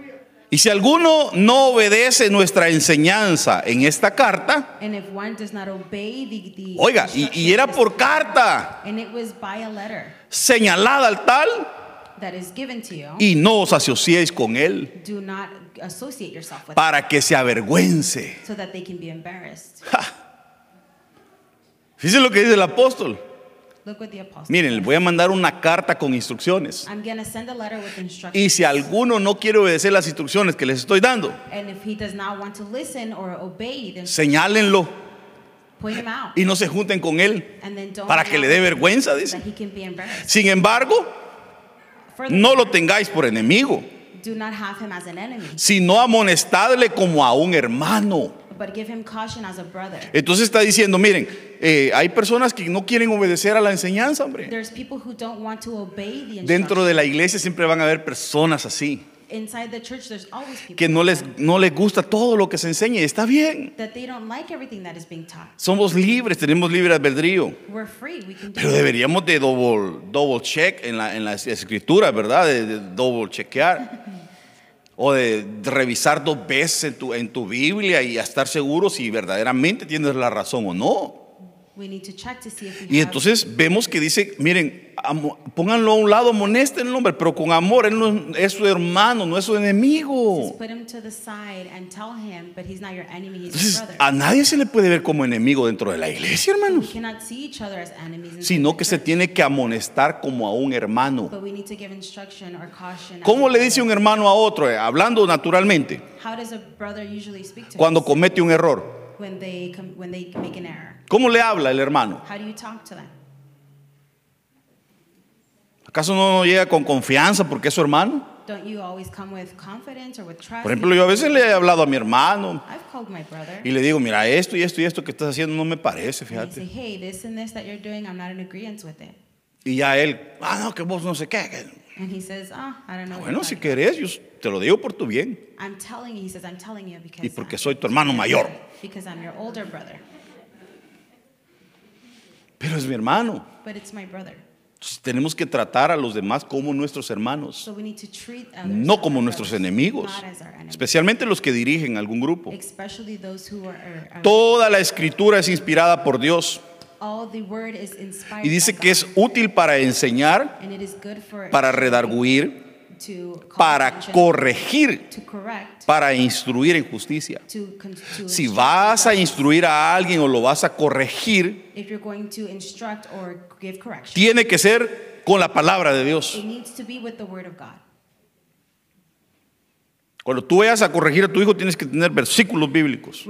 [0.50, 5.68] Y si alguno no obedece nuestra enseñanza en esta carta, And if one does not
[5.68, 10.14] obey the, the oiga, y, y era por carta and it was by a letter
[10.30, 11.50] señalada al tal,
[12.22, 15.50] that is given to you, y no os asociéis con él do not
[15.82, 18.38] associate yourself with para que se avergüence.
[18.46, 19.84] so that they can be embarrassed.
[21.98, 23.20] Fíjense lo que dice el apóstol.
[23.88, 24.52] Look what the apostle.
[24.52, 26.86] Miren, les voy a mandar una carta con instrucciones.
[26.90, 28.36] I'm to send a letter with instructions.
[28.36, 31.96] Y si alguno no quiere obedecer las instrucciones que les estoy dando, and if he
[31.96, 34.90] does not want to listen or obey, then señálenlo
[35.80, 36.38] point him out.
[36.38, 39.38] y no se junten con él And then don't para que le dé vergüenza, dice.
[39.38, 40.28] that he can be embarrassed.
[40.30, 41.06] Sin embargo,
[42.30, 43.82] no lo tengáis por enemigo,
[44.22, 48.34] do not have him as an enemy, sino amonestadle como a un hermano.
[48.58, 50.00] But give him caution as a brother.
[50.14, 51.28] Entonces está diciendo, miren,
[51.60, 54.48] eh, hay personas que no quieren obedecer a la enseñanza, hombre.
[54.48, 57.84] There's people who don't want to obey the Dentro de la iglesia siempre van a
[57.84, 62.02] haber personas así, Inside the church, there's always people que no les, no les gusta
[62.02, 63.74] todo lo que se enseña y está bien.
[63.76, 65.50] that they don't like everything that is being taught.
[65.58, 67.54] Somos libres, tenemos libre albedrío.
[67.68, 68.24] We're free.
[68.26, 72.46] We can do Pero deberíamos de double, double check en la, en escrituras, ¿verdad?
[72.46, 74.06] De, de double chequear.
[74.98, 79.86] O de revisar dos veces en tu, en tu Biblia y estar seguro si verdaderamente
[79.86, 81.27] tienes la razón o no.
[82.90, 84.88] Y entonces vemos que dice, miren,
[85.54, 89.26] pónganlo a un lado, amonesten el hombre, pero con amor, él no es su hermano,
[89.26, 90.48] no es su enemigo.
[90.48, 93.54] Just put him to the side and tell him, but he's not your enemy, he's
[93.54, 93.96] Entonces, your brother.
[94.00, 96.94] a nadie se le puede ver como enemigo dentro de la iglesia, hermanos,
[98.40, 101.30] sino que se tiene que amonestar como a un hermano.
[101.30, 103.18] but we need to give instruction or caution.
[103.18, 104.70] as ¿Cómo le dice un hermano a otro?
[104.70, 108.84] Eh, Hablando naturalmente, How does a brother usually speak to cuando comete un error.
[111.10, 112.22] ¿Cómo le habla el hermano?
[112.30, 113.08] How do you talk to them?
[115.86, 118.36] ¿Acaso no llega con confianza porque es su hermano?
[118.46, 120.64] Don't you always come with confidence or with trust?
[120.64, 123.62] Por ejemplo, yo a veces le he hablado a mi hermano I've called my brother.
[123.64, 126.24] y le digo, mira, esto y esto y esto que estás haciendo no me parece,
[126.26, 126.68] And I say, fíjate.
[126.74, 129.16] hey, this and this that you're doing, I'm not in agreement with it.
[129.66, 131.40] Y ya él, ah, no, que vos no sé qué.
[131.98, 133.18] And he says, oh, I don't know.
[133.18, 134.08] what Bueno, si talking querés, yo
[134.42, 135.38] te lo digo por tu bien.
[135.58, 137.26] about." I'm telling you, he says, I'm telling you because.
[137.26, 138.50] Y porque soy tu hermano mayor.
[138.82, 140.00] Because I'm your older brother.
[142.58, 143.46] Pero es mi hermano.
[143.66, 144.36] But it's my brother.
[144.76, 148.48] Entonces, tenemos que tratar a los demás como nuestros hermanos, So we need to treat
[148.54, 150.70] others no as como our nuestros brothers, enemigos, Not as our enemies.
[150.70, 152.52] especialmente los que dirigen algún grupo.
[152.52, 153.76] Especially those who are.
[153.78, 156.62] are- are- Toda la escritura es inspirada por Dios
[157.00, 158.46] all the word is inspired.
[158.46, 161.50] y dice by que God, es útil para enseñar, And it is good for.
[161.50, 162.67] para redarguir,
[163.58, 165.86] para corregir, To correct.
[165.86, 167.42] para instruir en justicia.
[168.28, 172.48] Si vas a instruir a alguien o lo vas a corregir, If you're going to
[172.48, 176.36] instruct or give correction, tiene que ser con la palabra de Dios.
[176.36, 177.76] it needs to be with the word of God.
[180.24, 183.24] Cuando tú vayas a corregir a tu hijo, tienes que tener versículos bíblicos.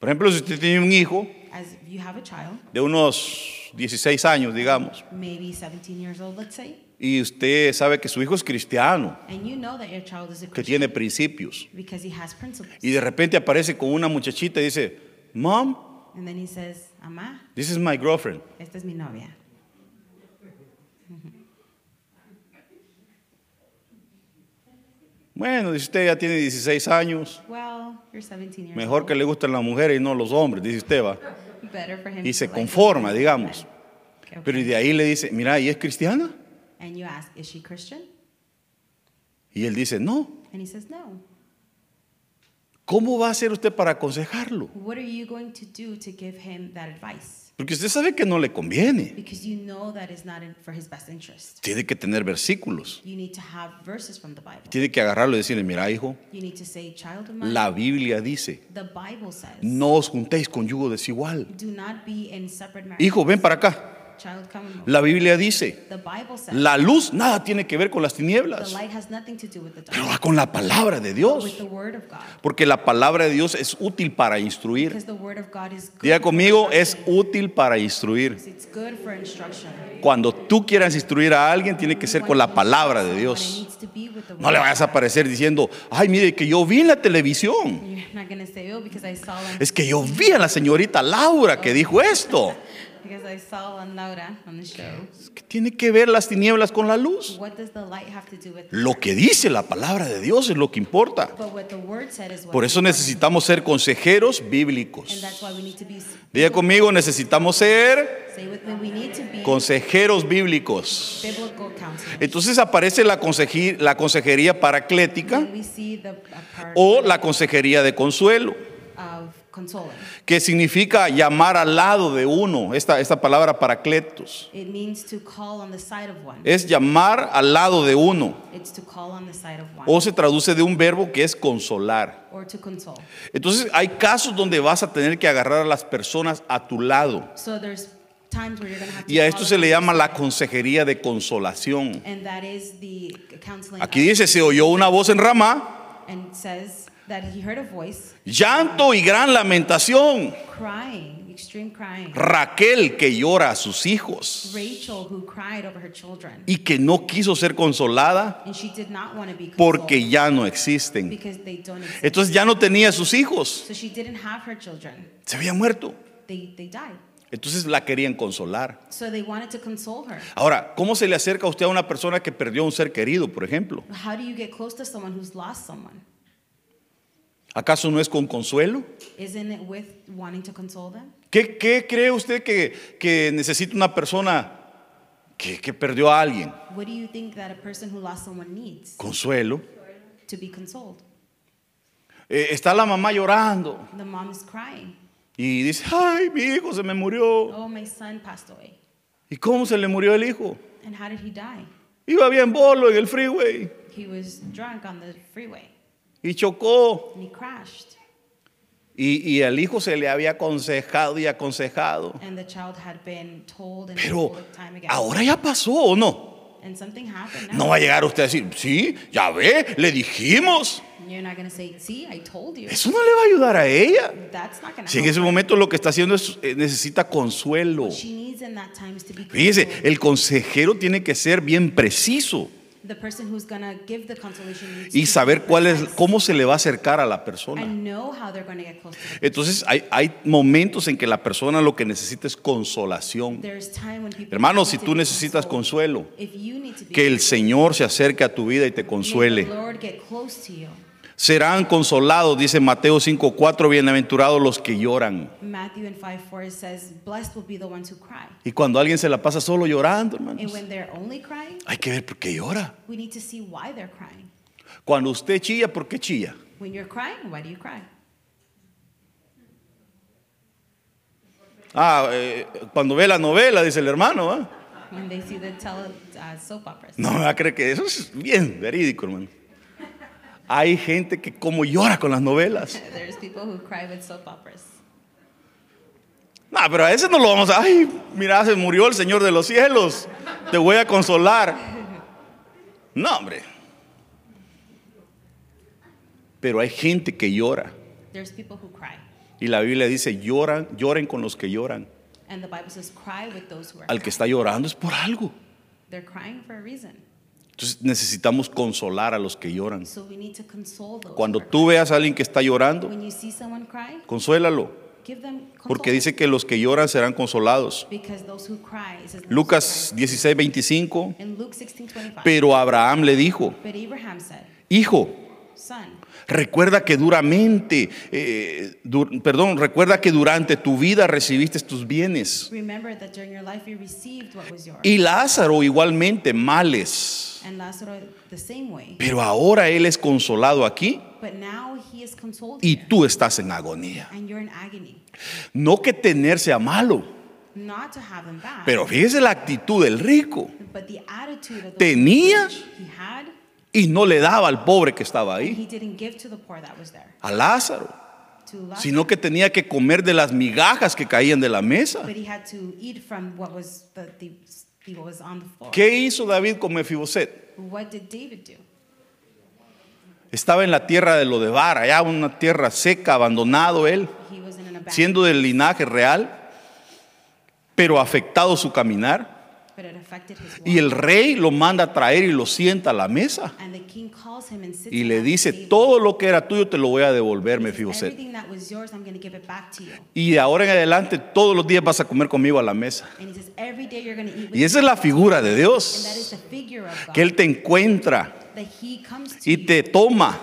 [0.00, 3.70] Por ejemplo, si usted tiene un hijo As if you have a child, de unos
[3.76, 8.34] 16 años, digamos, maybe 17 years old, let's say, y usted sabe que su hijo
[8.34, 12.02] es cristiano, and you know that your child is a que Christian tiene principios, because
[12.02, 12.78] he has principles.
[12.82, 14.96] y de repente aparece con una muchachita y dice,
[15.34, 15.76] Mom,
[16.16, 18.40] And then he says, Mamá, this is my girlfriend.
[18.58, 19.36] esta es mi novia.
[25.34, 27.69] Bueno, dice usted ya tiene 16 años, Well,
[28.12, 29.08] you're 17 years mejor old.
[29.08, 31.18] que le gusten las mujeres y no los hombres, dice usted va.
[31.72, 33.66] Better for him Y to se like conforma, digamos.
[34.22, 34.42] Okay.
[34.44, 36.30] Pero y de ahí le dice, mira, ¿y es cristiana?
[36.78, 38.00] And you ask, is she Christian?
[39.52, 40.30] Y él dice, no.
[40.52, 41.20] And he says, no.
[42.84, 44.68] ¿Cómo va a hacer usted para aconsejarlo?
[44.74, 47.49] What are you going to do to give him that advice?
[47.60, 49.12] Porque usted sabe que no le conviene.
[49.14, 51.60] Because you know that is not in, for his best interest.
[51.60, 53.02] Tiene que tener versículos.
[53.04, 54.62] You need to have verses from the Bible.
[54.70, 56.96] Tiene que agarrarlo y decirle, mira, hijo, You need to say,
[57.34, 61.48] mine, la Biblia dice, the Bible says, no os juntéis con yugo desigual.
[62.98, 63.99] Hijo, ven para acá.
[64.86, 65.84] La Biblia dice,
[66.52, 69.72] la luz nada tiene que ver con las tinieblas, light has nothing to do with
[69.72, 71.56] the pero va con la palabra de Dios.
[71.56, 72.18] the word of God.
[72.42, 74.90] Porque la palabra de Dios es útil para instruir.
[74.90, 76.02] Because the word of God is good.
[76.02, 78.32] Diga conmigo, es útil para instruir.
[78.32, 79.70] It's good for instruction.
[80.00, 83.66] Cuando tú quieras instruir a alguien, tiene que ser con la palabra de Dios.
[84.38, 87.80] No le vayas a aparecer diciendo, ay, mire que yo vi en la televisión.
[87.82, 88.80] Oh,
[89.58, 92.54] Es que yo vi a la señorita Laura que dijo esto.
[93.02, 94.84] because I saw on Laura on the show.
[95.34, 97.36] ¿Qué tiene que ver las tinieblas con la luz?
[97.38, 100.50] What does the light have to do with Lo que dice la palabra de Dios
[100.50, 101.30] es lo que importa.
[101.38, 105.20] But what the word said is what Por eso necesitamos ser consejeros And bíblicos.
[105.20, 105.98] that's why we need to be
[106.32, 111.20] Diga conmigo, necesitamos ser Say with me, we need to be consejeros bíblicos.
[111.22, 111.70] biblical.
[112.20, 117.82] Entonces aparece la, conseji- la consejería paraclética And we see the part o la consejería
[117.82, 118.54] de consuelo,
[118.96, 119.90] of consoling.
[120.24, 122.74] que significa llamar al lado de uno.
[122.74, 126.40] Esta, esta palabra paracletos It means to call on the side of one.
[126.44, 128.34] es llamar al lado de uno.
[128.54, 129.84] It's to call on the side of one.
[129.86, 132.28] O se traduce de un verbo que es consolar.
[132.32, 132.96] Or to console.
[133.32, 137.28] Entonces hay casos donde vas a tener que agarrar a las personas a tu lado.
[137.36, 137.88] So there's
[138.30, 142.02] times where you're have to Y a esto se le llama la consejería de consolación.
[142.04, 143.82] And that is the counseling.
[143.82, 145.76] Aquí dice, se oyó una voz en rama,
[146.08, 150.34] And says that he heard a voice llanto y gran lamentación.
[150.56, 152.12] crying, extreme crying.
[152.14, 156.42] Raquel que llora a sus hijos Rachel who cried over her children.
[156.46, 160.08] y que no quiso ser consolada And she did not want to be consoled porque
[160.08, 161.08] ya no existen.
[161.10, 162.04] because they don't exist.
[162.04, 165.10] Entonces ya no tenía sus hijos, So she didn't have her children.
[165.26, 165.94] se había muerto.
[166.26, 166.96] They, they died.
[167.32, 168.80] Entonces la querían consolar.
[168.90, 170.20] So they wanted to console her.
[170.34, 173.28] Ahora, ¿cómo se le acerca a usted a una persona que perdió un ser querido,
[173.28, 173.84] por ejemplo?
[174.04, 176.02] How do you get close to someone who's lost someone?
[177.54, 178.82] ¿Acaso no es con consuelo?
[179.18, 179.86] Isn't it with
[180.16, 181.12] wanting to console them?
[181.30, 184.52] ¿Qué, qué cree usted que, que necesita una persona
[185.36, 186.52] que, que perdió a alguien?
[186.76, 189.60] What do you think that a person who lost someone needs Consuelo.
[190.28, 191.02] to be consoled?
[192.28, 194.96] Eh, está la mamá llorando The mom is crying.
[195.36, 197.24] y dice, ay, mi hijo se me murió.
[197.56, 198.78] Oh, my son passed away.
[199.28, 200.56] ¿Y cómo se le murió el hijo?
[200.84, 201.66] And how did he die?
[202.06, 205.68] Iba bien bolo en el freeway He was drunk on the freeway
[206.22, 207.12] y chocó.
[207.14, 207.96] and he crashed.
[208.96, 212.14] Y, y al hijo se le había aconsejado y aconsejado.
[212.22, 214.90] And the child had been told and Pero time again.
[214.90, 216.30] ahora ya pasó o no.
[216.62, 220.82] and something happened, No va a llegar usted a decir, sí, ya ve, le dijimos.
[221.48, 222.68] say, see, I told you.
[222.68, 224.12] Eso no le va a ayudar a ella.
[224.86, 227.84] Si en ese momento lo que está haciendo es eh, necesita consuelo.
[227.84, 231.40] What she needs in that time is to be Fíjese, el consejero tiene que ser
[231.40, 232.50] bien preciso
[232.90, 236.18] The person who's going to give the consolation needs y saber be cuál es, cómo
[236.18, 237.62] se le va a acercar a la persona.
[237.62, 240.96] and know how they're going to get close to the Entonces hay, hay momentos en
[240.96, 243.42] que la persona lo que necesita es consolación.
[243.42, 246.92] There's time when people Hermano, need si tú necesitas consuelo, If you need to be
[246.92, 249.46] que el Señor se acerque a tu vida y te consuele.
[251.20, 255.30] Serán consolados, dice Mateo 5:4, bienaventurados los que lloran.
[255.42, 258.26] Matthew in 5 4 it says, Blessed will be the ones who cry.
[258.42, 260.50] Y cuando alguien se la pasa solo llorando, And hermanos,
[261.22, 262.72] crying, hay que ver por qué llora.
[262.88, 264.30] we need to see why they're crying.
[264.86, 266.34] Cuando usted chilla, ¿por qué chilla?
[266.58, 267.82] When you're crying, why do you cry?
[271.74, 274.30] Ah, eh, cuando ve la novela, dice el hermano.
[274.30, 274.48] ¿ah?
[274.90, 276.98] When they see the tele, uh, soap operas.
[276.98, 279.39] No me va a creer que eso es bien verídico, hermano.
[280.52, 282.72] Hay gente que como llora con las novelas.
[282.92, 284.64] There's people who cry with soap operas.
[286.50, 287.60] No, pero a veces no lo vamos a...
[287.60, 290.08] Ay, mira, se murió el Señor de los cielos.
[290.50, 291.54] Te voy a consolar.
[292.96, 293.42] No, hombre.
[296.40, 297.72] Pero hay gente que llora.
[298.12, 298.98] There's people who cry.
[299.38, 301.86] Y la Biblia dice, lloran, lloren con los que lloran.
[302.28, 304.94] And the Bible says, cry with those who are Al que está llorando es por
[304.94, 305.30] algo.
[305.90, 306.96] They're crying for a reason.
[307.60, 309.84] Entonces necesitamos consolar a los que lloran.
[309.84, 311.14] So we need to console those.
[311.14, 312.90] Cuando tú veas a alguien que está llorando,
[314.06, 314.72] consuélalo.
[315.64, 317.86] Porque dice que los que lloran serán consolados.
[319.28, 319.98] Lucas cry.
[319.98, 321.14] 16, 25.
[321.18, 322.22] In Luke 16, 25.
[322.24, 325.10] Pero Abraham le dijo, But Abraham said, hijo,
[325.60, 325.84] Son,
[326.26, 328.80] recuerda que duramente, eh,
[329.22, 332.48] perdón, recuerda que durante tu vida recibiste tus bienes.
[332.50, 334.80] remember that during your life you received what was yours.
[334.82, 337.42] Y Lázaro igualmente males.
[337.44, 337.60] And
[338.28, 338.96] the same way.
[338.98, 343.38] Pero ahora él es consolado aquí But now he is consoled y here, tú estás
[343.38, 344.08] en agonía.
[344.12, 344.96] and you're in agony.
[345.52, 347.04] No que tener sea malo,
[347.54, 350.50] Not to have them back, pero fíjese la actitud del rico.
[350.72, 353.26] but the attitude of the Tenía rich he had,
[353.72, 356.60] y no le daba al pobre que estaba ahí, he didn't give to the poor
[356.60, 357.06] that was there.
[357.20, 357.88] a Lázaro,
[358.76, 362.00] sino que tenía que comer de las migajas que caían de la mesa.
[362.02, 364.32] but he had to eat from what was the, the,
[364.84, 365.70] the what was on the floor.
[365.70, 367.54] ¿Qué hizo David con Mefiboset?
[367.56, 368.70] What did David do?
[370.32, 374.08] Estaba en la tierra de Lodebar, allá una tierra seca, abandonado él,
[374.88, 376.30] siendo del linaje real,
[377.74, 379.39] pero afectado su caminar.
[379.80, 380.66] But it affected his walk.
[380.68, 383.52] Y el rey lo manda a traer y lo sienta a la mesa.
[383.58, 386.68] and the king calls him and sits Y le dice, todo lo que era tuyo
[386.68, 388.12] te lo voy a devolver, Mefiboset.
[388.12, 389.92] Everything that was yours, I'm going to give it back to you.
[390.14, 393.08] Y de ahora en adelante todos los días vas a comer conmigo a la mesa.
[393.18, 395.40] And he says, every day you're going to eat with Y esa es la figura
[395.40, 397.14] de Dios, the figure of God.
[397.14, 398.36] que Él te encuentra
[399.44, 400.38] y you te toma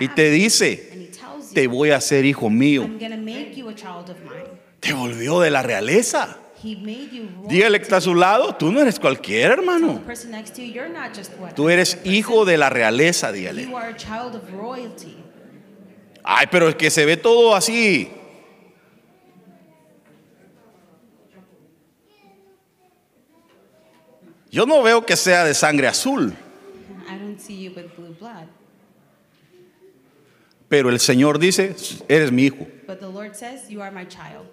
[0.00, 1.10] y te dice,
[1.52, 2.82] te voy a hacer hijo mío.
[2.82, 4.48] I'm going to make you a child of mine.
[4.80, 6.38] Te volvió de la realeza.
[6.64, 10.00] Dígale que está a su lado, tú no eres cualquier hermano.
[11.54, 13.68] Tú eres hijo de la realeza, dígale.
[16.22, 18.10] Ay, pero es que se ve todo así.
[24.50, 26.32] Yo no veo que sea de sangre azul,
[30.68, 31.76] pero el Señor dice,
[32.08, 32.66] eres mi hijo.
[32.86, 34.46] But the Lord says, You are my child.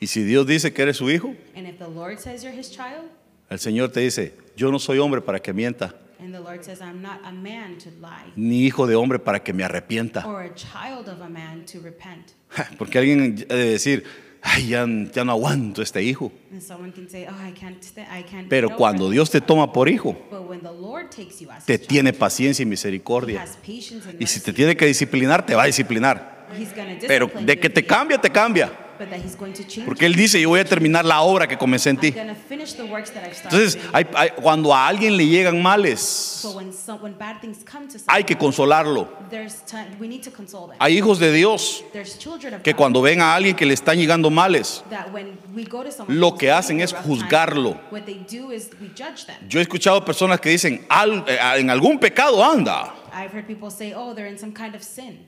[0.00, 2.70] Y si Dios dice que eres su hijo, And if the Lord says you're his
[2.70, 3.10] child,
[3.48, 6.80] el Señor te dice, yo no soy hombre para que mienta, and the Lord says,
[6.80, 10.26] I'm not a man to lie, ni hijo de hombre para que me arrepienta.
[10.26, 12.32] or a child of a man to repent.
[12.78, 14.04] Porque alguien debe decir,
[14.42, 16.30] ay, ya, ya no aguanto este hijo.
[16.52, 18.48] And someone can say, Oh, I can't, I can't.
[18.48, 21.50] Pero over cuando it." Dios te toma por hijo, But when the Lord takes you
[21.50, 23.42] as te child, tiene paciencia y he misericordia.
[23.42, 26.46] has patience and Y si te tiene que disciplinar, te va a disciplinar.
[26.56, 28.70] He's gonna Pero discipline de you que te cambia, te cambia.
[28.98, 31.46] But that he's going to change Porque Él dice, yo voy a terminar la obra
[31.46, 32.10] que comencé en ti.
[32.12, 33.52] gonna finish the works that I've started.
[33.58, 37.58] Entonces, hay- hay- cuando a alguien le llegan males, so when, some, when bad things
[37.64, 39.08] come to hay que consolarlo.
[39.30, 40.76] there's time, we need to console them.
[40.80, 43.74] Hay hijos de Dios There's children of que God cuando ven a alguien que le
[43.74, 47.78] están llegando males, that when we go to someone lo que hacen es juzgarlo.
[47.90, 49.36] What they do is we judge them.
[49.48, 53.70] yo he escuchado personas que dicen, "Al- eh, en algún pecado anda, I've heard people
[53.70, 55.26] say, "Oh, they're in some kind of sin."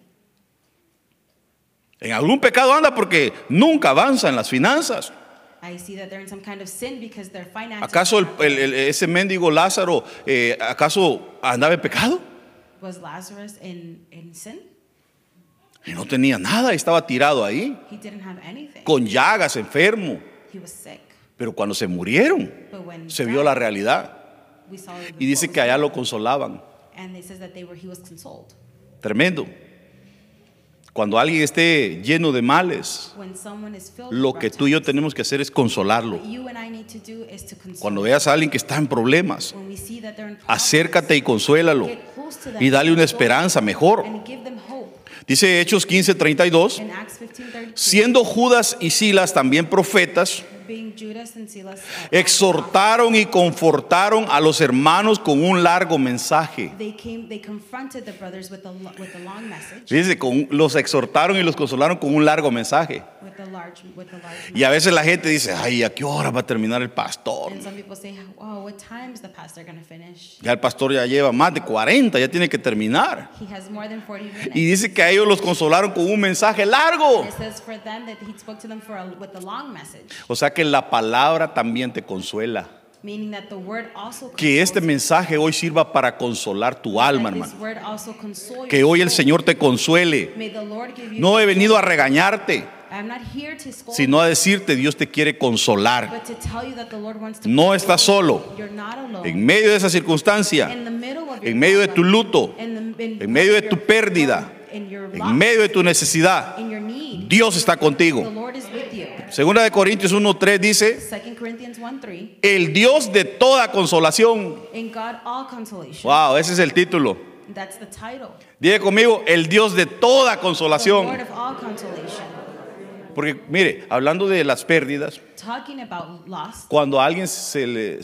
[2.00, 5.12] En algún pecado anda porque nunca avanza en las finanzas.
[7.80, 12.20] ¿Acaso el- el- el- ese mendigo Lázaro, eh, acaso andaba en pecado?
[12.80, 14.60] was Lazarus in in sin?
[15.84, 18.82] Y no tenía nada, estaba tirado ahí, He didn't have anything.
[18.84, 20.20] con llagas, enfermo.
[20.52, 21.00] He was sick.
[21.36, 24.12] Pero cuando se murieron, But when se vio died, la realidad.
[24.70, 26.52] we saw Y dice que allá lo consolaban.
[26.52, 26.62] on.
[26.96, 28.46] And they says that they were he was consoled.
[29.00, 29.46] Tremendo.
[30.92, 34.82] Cuando alguien esté lleno de males, When someone is filled lo que tú y yo
[34.82, 36.20] tenemos que hacer es consolarlo.
[37.78, 39.54] Cuando veas a alguien que está en problemas,
[40.46, 41.88] acércate y consuélalo.
[42.60, 44.04] Y dale una and esperanza mejor.
[45.26, 53.26] Dice Hechos 15:32, In Acts 15:32, siendo Judas y Silas también profetas, uh, exhortaron y
[53.26, 56.72] confortaron a los hermanos con un largo mensaje.
[59.88, 63.02] Dice, con- los exhortaron y los consolaron con un largo mensaje.
[64.54, 67.52] Y a veces la gente dice, ay, ¿a qué hora va a terminar el pastor?
[68.36, 71.52] "Oh, what time is the pastor going to finish?" Ya el pastor ya lleva más
[71.54, 73.30] de 40, ya tiene que terminar.
[73.40, 74.56] He has more than 40 minutes.
[74.56, 77.26] Y dice que a ellos los consolaron con un mensaje largo.
[80.28, 82.66] O sea que la palabra también te consuela.
[83.00, 87.52] meaning that the word also Que este mensaje hoy sirva para consolar tu alma, hermano.
[88.68, 89.08] Que hoy el.
[89.10, 90.32] Señor te consuele.
[90.36, 92.64] May the Lord give you No he venido a regañarte,
[93.92, 96.10] sino a decirte, Dios te quiere consolar.
[97.44, 98.42] No estás solo.
[99.24, 102.52] En medio de esa circunstancia, in the middle of your en medio de tu luto,
[102.58, 106.56] in the- in en medio de tu pérdida, en medio de tu necesidad,
[107.28, 108.30] Dios está contigo.
[108.30, 109.06] Lord is with you.
[109.30, 112.28] Segunda de Corintios 1.3 dice, 2 Corinthians 1 3.
[112.42, 114.56] el Dios de toda consolación.
[116.02, 117.16] Wow, ese es el título.
[117.54, 118.28] That's the title.
[118.60, 121.06] Diga conmigo, el Dios de toda consolación.
[123.14, 125.20] Porque mire, hablando de las pérdidas,
[126.68, 128.00] cuando alguien se le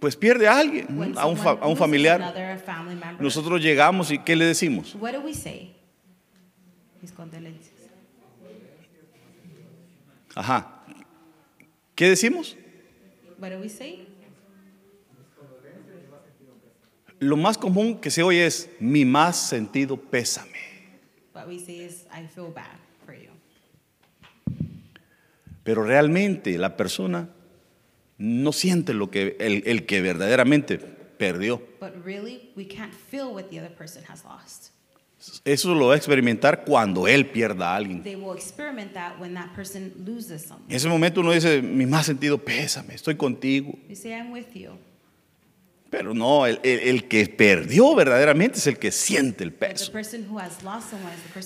[0.00, 4.18] pues pierde a alguien, a un, a un familiar, another family member, nosotros llegamos y
[4.18, 4.96] ¿qué le decimos?
[4.96, 5.76] what do we say?
[7.02, 7.74] Mis condolencias.
[10.34, 10.84] Ajá.
[11.94, 12.56] ¿Qué decimos?
[13.38, 14.06] What do we say?
[17.18, 20.58] Lo más común que se oye es mi más sentido pésame.
[21.34, 23.30] What we say is, I feel bad for you.
[25.62, 27.28] Pero realmente la persona
[28.16, 31.62] no siente lo que el, el que verdaderamente perdió.
[31.78, 34.70] But really, we can't feel what the other person has lost.
[35.44, 38.02] Eso lo va a experimentar cuando él pierda a alguien.
[38.02, 40.64] They will experiment that when that person loses someone.
[40.70, 43.74] En ese momento uno dice, mi más sentido pésame, estoy contigo.
[43.94, 44.70] Say, I'm with you.
[45.90, 49.90] Pero no, el, el- el que perdió verdaderamente es el que siente el peso.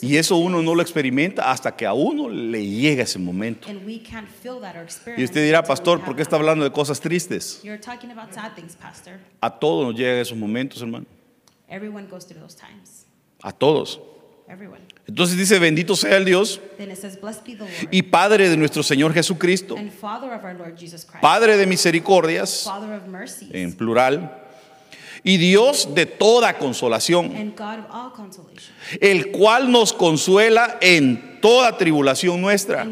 [0.02, 3.68] Y eso uno no lo experimenta hasta que a uno le llega ese momento.
[3.70, 6.62] And we can't feel that or experience Y usted dirá, pastor, ¿por qué está hablando
[6.62, 7.60] de cosas tristes?
[7.64, 9.18] You're talking about sad things, Pastor.
[9.40, 11.06] A todos nos llegan esos momentos, hermano.
[13.44, 14.00] A todos.
[15.06, 16.62] Entonces dice, bendito sea el Dios
[17.90, 19.76] y Padre de nuestro Señor Jesucristo,
[21.20, 22.66] Padre de misericordias,
[23.50, 24.42] en plural,
[25.22, 27.54] y Dios de toda consolación,
[28.98, 32.86] el cual nos consuela en toda tribulación nuestra,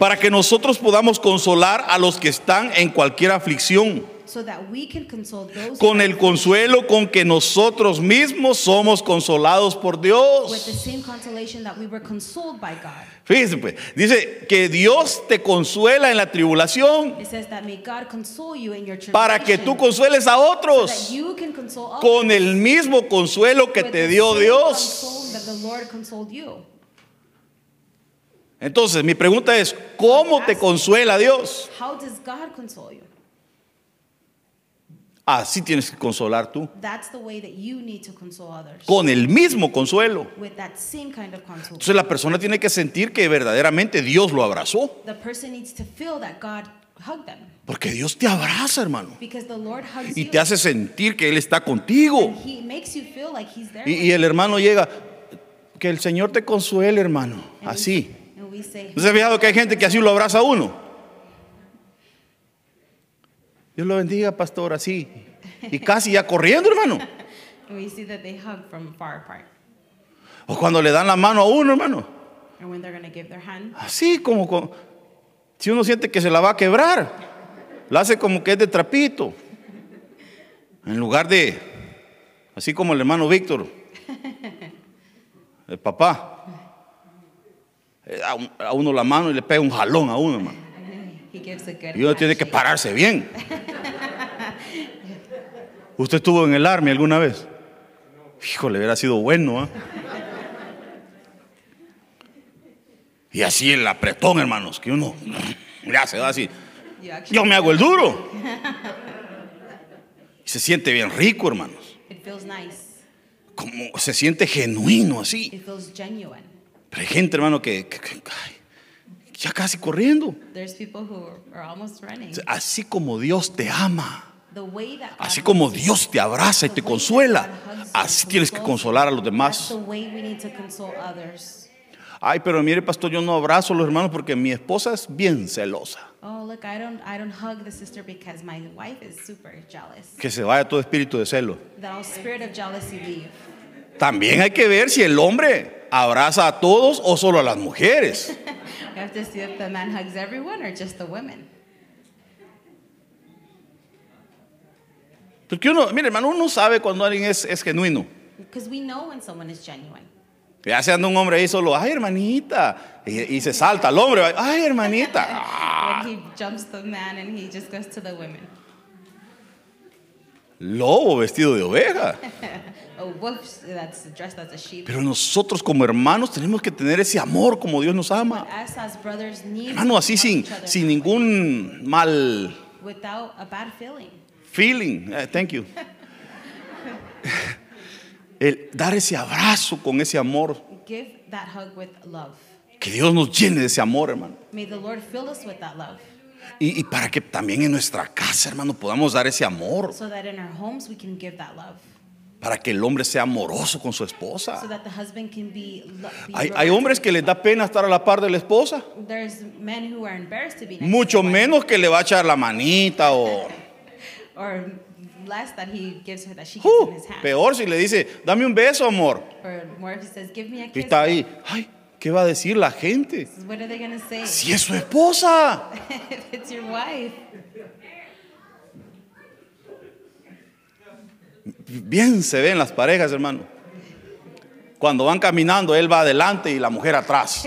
[0.00, 4.86] para que nosotros podamos consolar a los que están en cualquier aflicción, so that we
[4.86, 10.08] can console those con el consuelo con que nosotros mismos somos consolados por with the
[10.08, 10.82] Dios.
[10.82, 13.04] same consolation that we were consoled by God.
[13.24, 18.08] Fíjese pues, dice que Dios te consuela en la tribulación It says that may God
[18.08, 21.52] console you in your tribulation, para que tú consueles a so that otros you can
[21.52, 25.00] console others con el mismo consuelo que with te the dio same Dios.
[25.00, 26.64] console that the Lord consoled you.
[28.62, 31.70] Entonces, mi pregunta es, ¿cómo te consuela Dios?
[31.80, 33.00] How does God console you?
[35.38, 38.84] Así tienes que consolar tú, That's the way that you need to console others.
[38.86, 40.26] con el mismo consuelo.
[40.36, 41.72] With that same kind of console.
[41.74, 45.84] Entonces la persona tiene que sentir que verdaderamente Dios lo abrazó, The person needs to
[45.84, 46.64] feel that God
[47.06, 47.38] hugged them.
[47.66, 50.30] porque Dios te abraza, hermano, Because the Lord hugs y you.
[50.30, 52.18] te hace sentir que Él está contigo.
[52.28, 53.84] and He makes you feel like He's there.
[53.90, 54.88] Y, y el hermano llega,
[55.78, 57.42] que el Señor te consuele, hermano, you.
[57.62, 58.10] And así.
[58.94, 60.89] ¿No se ha fijado que hay gente que así lo abraza a uno?
[63.80, 65.08] Dios lo bendiga, pastor, así.
[65.62, 66.98] Y casi ya corriendo, hermano.
[67.66, 69.46] and we see that they hug from far apart.
[70.46, 72.06] O cuando le dan la mano a uno, hermano.
[72.60, 74.70] And when they're give their hand, Así como, con-
[75.56, 77.10] si uno siente que se la va a quebrar,
[77.88, 79.32] la hace como que es de trapito.
[80.84, 81.58] En lugar de,
[82.54, 83.66] así como el hermano Víctor,
[85.68, 86.44] el papá,
[88.04, 88.20] eh,
[88.58, 90.58] a uno la mano y le pega un jalón a uno, hermano.
[90.60, 91.19] He gives a good
[91.96, 93.28] Y uno tiene que pararse bien.
[95.96, 97.46] ¿Usted estuvo en el army alguna vez?
[98.52, 99.60] Híjole, hubiera sido bueno.
[99.60, 99.68] ¿ah?
[103.32, 105.14] Y así el apretón, hermanos, que uno
[105.86, 106.48] ya se va así.
[107.30, 108.30] Yo me hago el duro.
[110.44, 111.98] Y se siente bien rico, hermanos.
[113.54, 115.50] Como se siente genuino así.
[116.88, 118.14] Pero hay gente, hermano, que, que- que-
[118.46, 118.56] ay,
[119.40, 120.34] ya casi corriendo.
[120.52, 122.32] There's people who are almost running.
[122.46, 124.26] Así como Dios te ama.
[125.18, 127.48] Así como Dios te abraza y te consuela,
[127.92, 129.68] así tienes que consolar a los demás.
[129.68, 131.68] the way we need to console others.
[132.20, 135.48] Ay, pero mire, pastor, yo no abrazo a los hermanos porque mi esposa es bien
[135.48, 136.00] celosa.
[136.20, 140.06] Oh, look, I don't, I don't hug the sister because my wife is super jealous.
[140.18, 141.56] Que se vaya todo espíritu de celo.
[141.80, 143.30] The whole spirit of jealousy leave.
[143.98, 148.36] También hay que ver si el hombre abraza a todos o solo a las mujeres.
[148.94, 151.48] We have to see if the man hugs everyone or just the women.
[155.48, 158.06] Porque uno, mire, hermano, uno sabe cuando alguien es, es genuino.
[158.38, 160.06] Because we know when someone is genuine.
[160.64, 163.02] Ya se anda un hombre ahí solo, ay, hermanita.
[163.06, 165.26] Y, y se salta al hombre, ay, hermanita.
[165.92, 168.46] Ah, he jumps the man and he just goes to the women.
[170.60, 172.16] Lobo vestido de oveja.
[174.86, 178.46] Pero nosotros como hermanos tenemos que tener ese amor como Dios nos ama.
[179.68, 182.54] Hermano, así sin, sin ningún mal
[184.52, 185.12] feeling.
[185.12, 185.64] Eh, thank you.
[188.38, 190.56] El dar ese abrazo con ese amor.
[190.86, 192.34] Give that hug with love.
[192.78, 194.36] Que Dios nos llene de ese amor, hermano.
[194.52, 195.98] May the Lord fill us with that love
[196.58, 199.92] Y, y para que también en nuestra casa, hermano, podamos dar ese amor.
[199.94, 201.76] so that in our homes we can give that love.
[202.40, 204.66] Para que el hombre sea amoroso con su So esposa.
[204.68, 205.84] that the husband can be.
[206.28, 208.82] be Hay, hombres que les da pena estar a la par de la esposa.
[209.06, 212.02] There's men who are embarrassed to be next Mucho to menos que le va a
[212.02, 213.46] echar la manita o...
[214.36, 214.72] or
[215.26, 217.22] less that he gives her that she gives Uh, him his hand.
[217.22, 219.22] peor si le dice, dame un beso, amor.
[219.44, 221.68] Or more if he says, "Give me a Y kiss." está ahí, ay,
[222.00, 223.28] ¿qué va a decir la gente?
[223.46, 224.26] What are they gonna say?
[224.26, 225.68] Si es su esposa.
[231.66, 233.60] Bien se ven las parejas, hermano.
[234.78, 237.46] Cuando van caminando, él va adelante y la mujer atrás.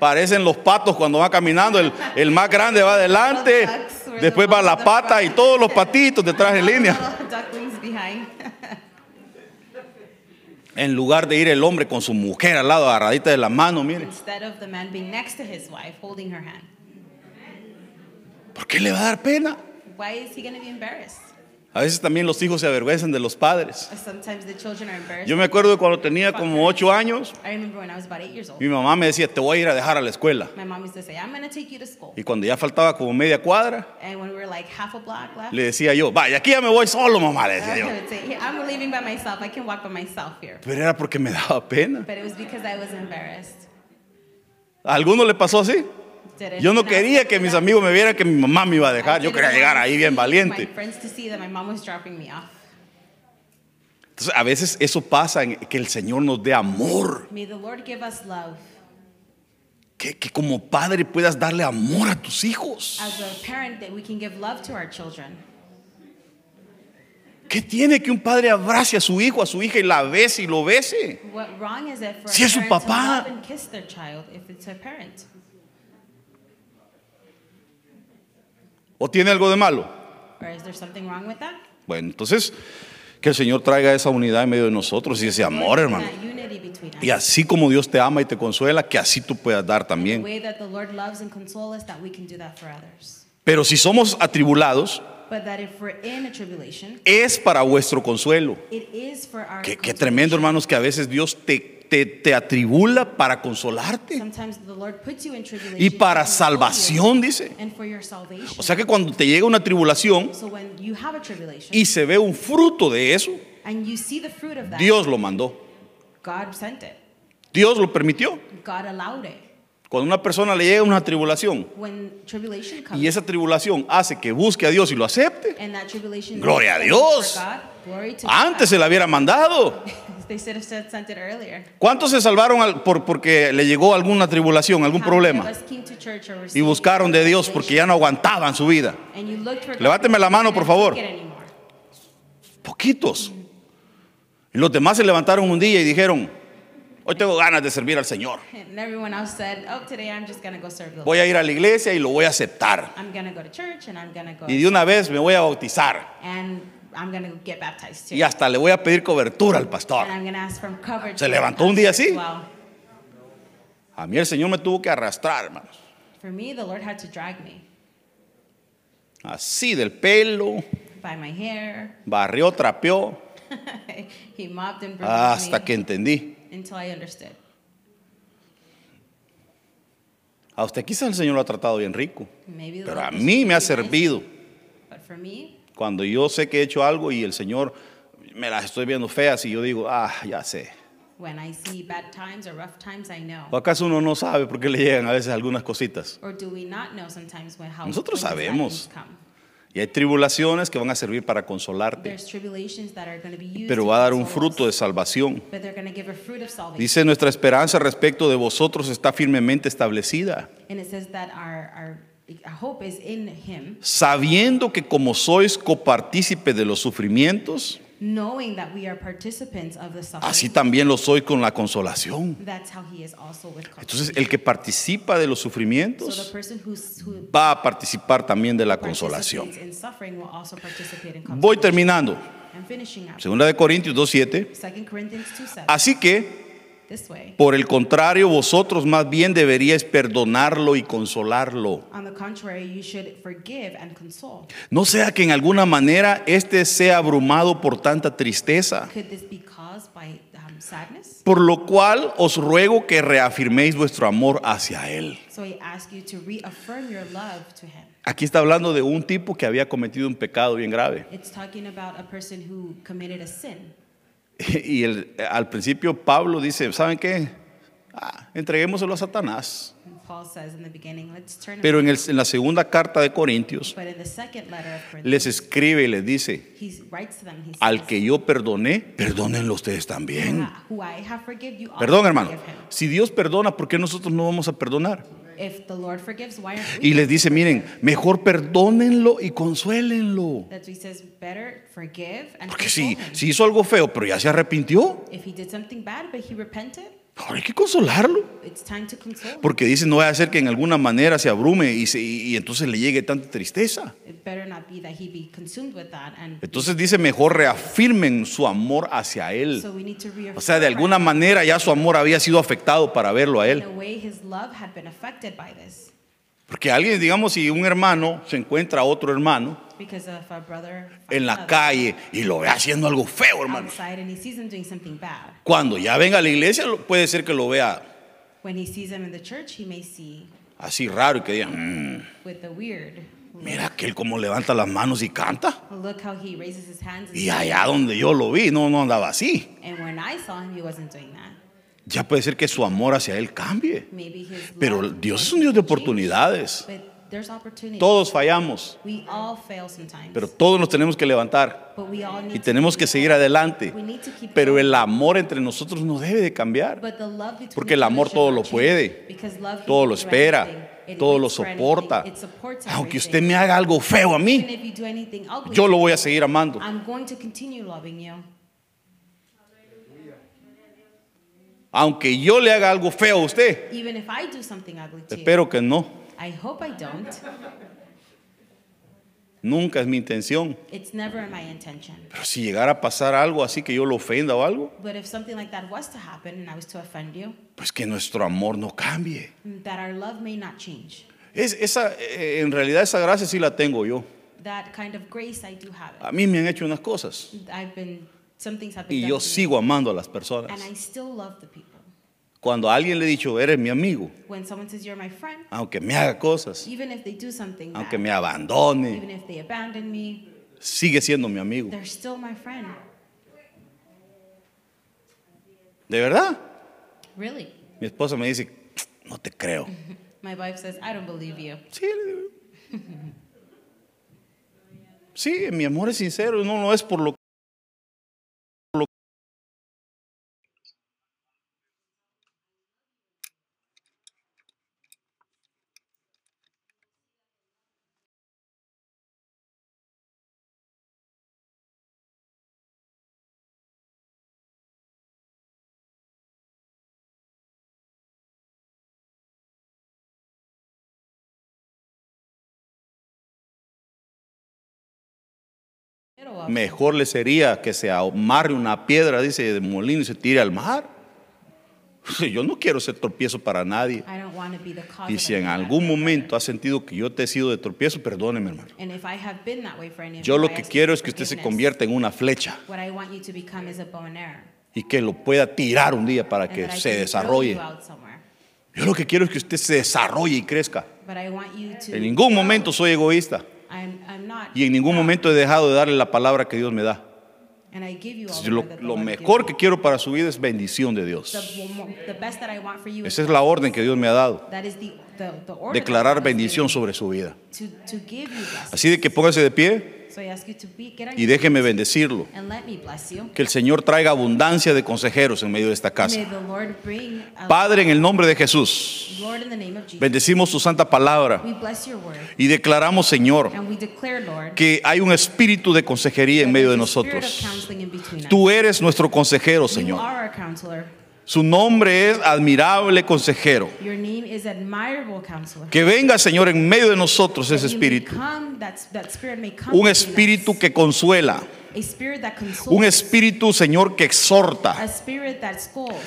[0.00, 3.68] Parecen los patos cuando van caminando, el, el más grande va adelante,
[4.22, 6.98] después va la pata y todos los patitos detrás en línea.
[10.74, 13.84] En lugar de ir el hombre con su mujer al lado, agarradita de la mano,
[13.84, 14.04] mire.
[14.04, 16.64] Instead of the man being next to his wife, holding her hand.
[18.54, 19.56] ¿Por qué le va a dar pena?
[19.96, 21.21] Why is he going to be embarrassed?
[21.74, 23.88] A veces también los hijos se avergüenzan de los padres.
[24.04, 25.26] Sometimes the children are embarrassed.
[25.26, 27.32] Yo me acuerdo cuando tenía como ocho años,
[28.60, 30.50] mi mamá me decía, te voy a ir a dejar a la escuela.
[32.14, 33.86] Y cuando ya faltaba como media cuadra,
[35.50, 37.86] le decía yo, vaya, aquí ya me voy solo, mamá, le decía yo.
[37.86, 39.40] would say, "Here, I'm leaving by myself.
[39.40, 40.58] I can walk by myself here.
[40.62, 42.04] Pero era porque me daba pena.
[44.84, 45.84] ¿A alguno le pasó así?
[46.60, 49.20] Yo no quería que mis amigos me vieran que mi mamá me iba a dejar.
[49.20, 50.66] I Yo quería llegar ahí bien valiente.
[50.66, 52.50] My friends to see that my mom was dropping me off.
[54.10, 57.28] Entonces, a veces eso pasa en que el Señor nos dé amor.
[57.30, 58.56] May the Lord give us love.
[59.96, 63.00] Que, que como padre puedas darle amor a tus hijos.
[63.00, 65.38] As a parent, that we can give love to our children.
[67.48, 70.42] ¿Qué tiene que un padre abrace a su hijo, a su hija y la bese
[70.42, 71.20] y lo bese?
[72.24, 73.26] Si es su papá.
[79.04, 79.84] ¿O tiene algo de malo?
[80.40, 81.54] Or is there something wrong with that?
[81.88, 82.52] Bueno, entonces
[83.20, 86.06] que el Señor traiga esa unidad en medio de nosotros y ese amor, hermano.
[87.00, 89.88] Y así como Dios te ama y te consuela, que así tú puedas dar The
[89.88, 90.22] también.
[90.22, 93.26] way that the Lord loves and consoles us, that we can do that for others.
[93.42, 95.02] Pero si somos atribulados,
[97.04, 98.56] es para vuestro consuelo.
[98.70, 102.34] it is for our Qué, qué tremendo, hermanos, que a veces Dios te, te, te
[102.34, 104.18] atribula para consolarte
[105.76, 107.52] y para salvación, dice.
[108.56, 110.30] O sea que cuando te llega una tribulación
[111.70, 113.32] y se ve un fruto de eso,
[113.64, 115.54] and you see the fruit of that, Dios lo mandó.
[116.24, 116.92] God sent it.
[117.52, 118.38] Dios lo permitió.
[119.92, 124.70] Cuando una persona le llega una tribulación comes y esa tribulación hace que busque a
[124.70, 125.54] Dios y lo acepte,
[126.40, 127.38] Gloria a Dios.
[127.84, 129.84] God, antes se la hubiera mandado.
[131.78, 135.52] ¿Cuántos se salvaron al- por, porque le llegó alguna tribulación, algún problema?
[136.54, 138.94] Y buscaron de Dios porque ya no aguantaban su vida.
[139.78, 140.96] Levánteme la mano, por favor.
[142.62, 143.30] Poquitos.
[144.54, 146.30] Y los demás se levantaron un día y dijeron,
[147.04, 148.40] hoy tengo ganas de servir al Señor.
[148.52, 151.04] And everyone else said, "Oh, today I'm just gonna go serve the Lord.
[151.06, 152.92] Voy a ir a la iglesia y lo voy a aceptar.
[152.96, 155.34] I'm gonna go to church and I'm gonna go Y de una vez me voy
[155.34, 156.06] a bautizar.
[156.22, 156.62] and
[156.94, 158.14] I'm gonna get baptized too.
[158.16, 160.04] Y hasta le voy a pedir cobertura al pastor.
[160.04, 161.18] And I'm gonna ask for coverage.
[161.18, 162.12] Se levantó un día así.
[162.12, 162.42] Wow.
[163.96, 165.78] A mí el Señor me tuvo que arrastrar, hermanos.
[166.20, 167.62] For me, the Lord had to drag me
[169.24, 170.64] Así del pelo,
[171.00, 171.96] by my hair.
[172.04, 173.16] barrió, trapeó,
[174.36, 176.36] he mopped and hasta me que entendí.
[176.52, 177.32] Until I understood.
[180.54, 183.44] A usted quizás el Señor lo ha tratado bien rico, Maybe the pero a mí
[183.46, 184.22] me ha nice, servido.
[184.90, 187.72] But for me, Cuando yo sé que he hecho algo y el Señor
[188.34, 190.70] me las estoy viendo feas y yo digo, ah, ya sé.
[191.18, 193.46] when I see bad times or rough times, I know.
[193.50, 196.18] ¿O acaso uno no sabe por qué le llegan a veces algunas cositas?
[196.20, 198.68] Or do we not know sometimes when how Nosotros when these bad sabemos.
[198.72, 199.16] things come?
[199.74, 202.14] Y hay tribulaciones que van a servir para consolarte,
[203.66, 205.42] pero va a dar un fruto de salvación.
[206.76, 211.98] Dice, nuestra esperanza respecto de vosotros está firmemente establecida, and it says that our, our,
[212.44, 218.74] our hope is in Him, sabiendo que como sois copartícipe de los sufrimientos, knowing that
[218.74, 220.28] we are participants of the suffering.
[220.28, 222.36] así también lo sois con la consolación.
[222.44, 226.30] That's how He is also with Entonces, el que participa de los So the sufrimientos
[226.32, 229.46] person who's, who va a participar también de la consolación.
[229.46, 232.18] participates in suffering will also participate in Voy terminando.
[232.54, 233.20] I'm finishing up.
[233.20, 234.48] Segunda de Corintios 2.7.
[234.52, 235.64] 2 Corinthians 2 7.
[235.68, 236.41] Así que,
[236.92, 237.34] This way.
[237.38, 241.88] por el contrario, vosotros más bien deberíais perdonarlo y consolarlo.
[241.90, 244.46] On the contrary, you should forgive and console.
[244.68, 248.90] No sea que en alguna manera éste sea abrumado por tanta tristeza.
[248.92, 251.22] Could this be caused by um, sadness?
[251.24, 255.18] Por lo cual os ruego que reafirméis vuestro amor hacia Él.
[255.30, 257.86] So I ask you to reaffirm your love to Him.
[258.04, 261.06] Aquí está hablando de un tipo que había cometido un pecado bien grave.
[261.10, 263.72] It's talking about a person who committed a sin.
[264.64, 267.28] Y el- al principio Pablo dice, ¿saben qué?
[267.94, 269.74] Ah, entreguémoselo a Satanás.
[271.62, 274.82] Pero en, el- en la segunda carta de Corintios But in the second letter of
[274.90, 278.80] Corinthians, les escribe y les dice, he writes to them, he al que yo perdoné,
[278.80, 280.42] perdónenlo ustedes también.
[280.42, 282.30] "Ah, who I have forgive you, also Perdón hermano,
[282.68, 285.04] si Dios perdona, ¿por qué nosotros no vamos a perdonar?
[285.38, 286.88] If the Lord forgives, why aren't we?
[286.90, 290.46] Y les dice, miren, mejor perdónenlo y consuélenlo.
[290.50, 293.14] That's why he says, better forgive and Porque console si, him.
[293.14, 296.34] si hizo algo feo, pero ya se arrepintió, If he did something bad, but he
[296.34, 296.84] repented,
[297.16, 298.24] ahora hay que consolarlo.
[299.40, 302.22] Porque dice, no vaya a ser que en alguna manera se abrume y, se- y-
[302.32, 303.94] y entonces le llegue tanta tristeza.
[306.42, 309.60] Entonces dice, mejor reafirmen su amor hacia Él.
[310.36, 313.62] O sea, de alguna manera ya su amor había sido afectado para verlo a Él.
[316.52, 319.56] Porque alguien, digamos, si un hermano se encuentra a otro hermano
[321.08, 323.70] en la calle y lo ve haciendo algo feo, hermano.
[325.44, 327.80] Cuando ya venga a la iglesia, puede ser que lo vea
[328.42, 330.28] when he sees him in the church, he may see
[330.58, 332.98] así raro y que diga, "Mm, with the weird.
[333.32, 333.42] look.
[333.44, 335.62] mira aquel cómo levanta las manos y canta.
[337.14, 339.48] Y allá donde yo lo vi, no, no andaba así.
[341.84, 343.88] Ya puede ser que su amor hacia Él cambie.
[344.58, 346.66] Pero Dios es un Dios de oportunidades.
[347.78, 348.78] Todos fallamos,
[350.14, 351.74] pero todos nos tenemos que levantar.
[352.32, 353.74] Y to tenemos que seguir adelante.
[354.32, 356.80] Pero el amor entre nosotros no debe de cambiar.
[357.54, 358.88] Porque el amor todo lo puede,
[359.66, 362.02] todo lo espera, todo lo soporta.
[362.68, 364.72] Aunque usted me haga algo feo a mí,
[365.52, 366.60] yo lo voy a seguir amando.
[366.60, 368.14] I'm going to continue loving you.
[371.72, 375.14] Aunque yo le haga algo feo a usted, Even if I do something ugly to
[375.14, 375.16] you.
[375.16, 375.86] espero que no.
[376.18, 377.08] I hope I don't.
[379.44, 380.56] Nunca es mi intención.
[380.70, 381.96] It's never my intention.
[382.10, 385.04] Pero si llegara a pasar algo así que yo lo ofenda o algo, But if
[385.06, 388.24] something like that was to happen and I was to offend you, pues que nuestro
[388.24, 389.30] amor no cambie.
[389.64, 391.06] that our love may not change.
[391.34, 394.04] Es, esa, eh, en realidad esa gracia sí la tengo yo.
[394.44, 396.02] That kind of grace I do have it.
[396.02, 398.06] A mí me han hecho unas cosas I've been
[398.88, 400.50] y yo sigo amando a las personas.
[400.50, 401.80] and I still love the people.
[402.40, 405.44] Cuando a alguien le he dicho, eres mi amigo, When someone says you're my friend,
[405.50, 409.26] aunque me haga cosas, even if they do something aunque bad, me abandone, even if
[409.28, 410.28] they abandon me,
[410.58, 411.70] sigue siendo mi amigo.
[411.70, 412.66] they're still my friend.
[415.88, 416.38] ¿De verdad?
[417.16, 417.52] Really.
[417.80, 418.48] Mi esposa me dice,
[419.04, 419.66] no te creo.
[420.22, 421.56] My wife says, I don't believe you.
[421.70, 421.86] Sí.
[425.14, 427.14] Sí, mi amor es sincero, no, no es por lo
[456.48, 460.52] Mejor le sería que se amarre una piedra, dice, de molino y se tire al
[460.52, 460.88] mar.
[462.32, 463.98] Yo no quiero ser tropiezo para nadie.
[463.98, 466.96] I don't want to be the cause Y si en algún momento has sentido que
[466.96, 468.68] yo te he sido de tropiezo, perdóneme, hermano.
[470.22, 473.12] Yo lo que quiero es que usted se convierta en una flecha What I want
[473.12, 474.42] you to become is a bow and arrow.
[474.74, 477.58] y que lo pueda tirar un día para que se desarrolle.
[478.74, 480.86] Yo lo que quiero es que usted se desarrolle y crezca.
[481.88, 483.44] En ningún momento soy egoísta
[484.54, 485.02] y en ningún proud.
[485.02, 487.04] momento he dejado de darle la palabra que Dios me da.
[487.72, 491.34] The Lo, lo mejor que quiero para su vida es bendición de Dios.
[493.04, 494.46] Esa es la orden que Dios me ha dado.
[495.72, 497.34] Declarar bendición sobre su vida.
[498.70, 500.01] Así de que póngase de pie
[501.16, 502.26] Y déjeme bendecirlo.
[502.34, 503.30] and let me bless you.
[503.34, 506.18] Que el Señor traiga abundancia de consejeros en medio de esta casa.
[507.36, 510.00] a Padre, en el nombre de Jesús, Lord in the name of Jesus.
[510.00, 514.54] bendecimos tu santa palabra We bless your word y declaramos, Señor, and we declare, Lord,
[514.54, 518.28] que hay un espíritu de consejería en that medio de there's a spirit of nosotros.
[518.28, 518.52] Tú us.
[518.52, 520.00] eres nuestro consejero, Señor.
[521.24, 523.70] Su nombre es admirable consejero.
[523.82, 525.68] Your name is admirable counselor.
[525.70, 528.12] Que venga, Señor, en medio de nosotros ese espíritu.
[528.16, 529.06] come- that, that
[529.72, 531.42] Un espíritu que consuela.
[531.74, 532.34] a spirit that
[532.66, 534.72] Un espíritu, Señor, que exhorta.
[534.72, 535.56] a spirit that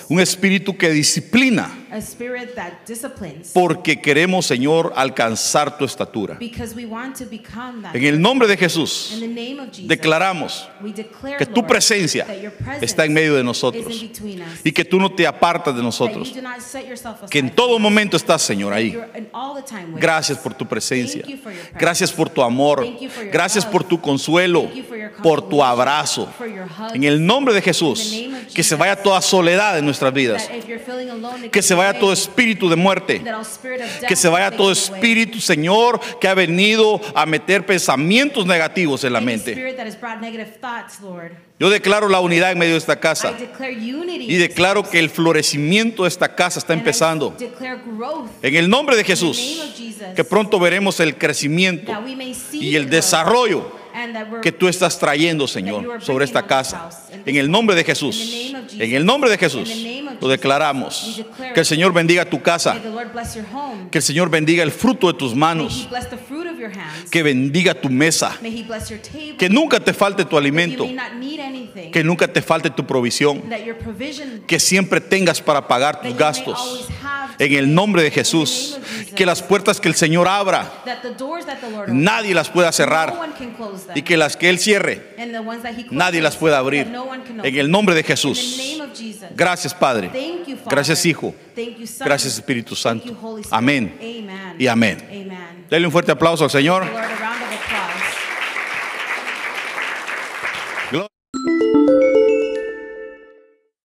[0.10, 1.85] Un espíritu que disciplina.
[1.96, 3.52] A spirit that disciplines.
[3.54, 6.36] Porque queremos, Señor, alcanzar tu estatura.
[6.38, 7.96] Because we want to become that.
[7.96, 11.62] En el nombre de In Jesús, the name of Jesus, declaramos we declare, que tu
[11.62, 14.60] Lord, presencia that your presence está en medio de is nosotros in between us.
[14.64, 16.30] y que tú no te apartas de that nosotros.
[16.30, 18.92] you do not set yourself aside Que en todo momento estás, Señor, ahí.
[18.92, 21.22] You're in all the time with Gracias por tu presencia.
[21.24, 21.80] Thank you for your presence.
[21.80, 22.82] Gracias por tu amor.
[22.84, 23.72] Thank you for your Gracias love.
[23.72, 24.64] por tu consuelo.
[24.64, 26.28] Thank you for your Por tu abrazo.
[26.38, 26.66] for your.
[26.94, 28.12] En el nombre de Jesús.
[28.12, 28.80] In the name of Que se Jesus.
[28.80, 30.48] vaya toda soledad en nuestras vidas.
[30.48, 32.00] That if you're feeling alone, it Que se vaya away.
[32.00, 33.22] todo espíritu de muerte.
[34.08, 39.22] Que se vaya todo espíritu, Señor, que ha venido a meter pensamientos negativos en la
[39.22, 39.76] mente.
[41.58, 43.32] Yo declaro la unidad en medio de esta casa.
[43.32, 44.26] I declare unity.
[44.32, 47.36] Y declaro que el florecimiento de esta casa está empezando.
[48.42, 49.64] En el nombre de Jesús.
[50.16, 51.94] Que pronto veremos el crecimiento
[52.52, 53.72] y el desarrollo
[54.42, 56.90] que tú estás trayendo, Señor, sobre esta casa.
[57.26, 58.54] En el nombre de Jesús.
[58.78, 59.70] En el nombre de Jesús.
[60.22, 61.24] Lo declaramos.
[61.54, 62.78] Que el Señor bendiga tu casa.
[63.92, 65.88] Que el Señor bendiga el fruto de tus manos.
[67.12, 68.38] Que bendiga tu mesa.
[69.38, 70.88] Que nunca te falte tu alimento.
[71.92, 73.44] Que nunca te falte tu provisión.
[74.48, 76.88] Que siempre tengas para pagar tus gastos.
[77.40, 78.78] En el nombre de Jesús.
[79.16, 80.72] Que las puertas que el Señor abra,
[81.88, 83.14] nadie las pueda cerrar.
[83.94, 85.16] Y que las que Él cierre,
[85.92, 86.92] nadie las pueda abrir.
[87.44, 88.82] En el nombre de Jesús.
[89.36, 90.12] Gracias, Padre.
[90.70, 91.34] Gracias, Hijo.
[92.00, 93.16] Gracias, Espíritu Santo.
[93.52, 93.98] Amén
[94.58, 94.98] y amén.
[95.70, 96.86] Dele un fuerte aplauso al Señor.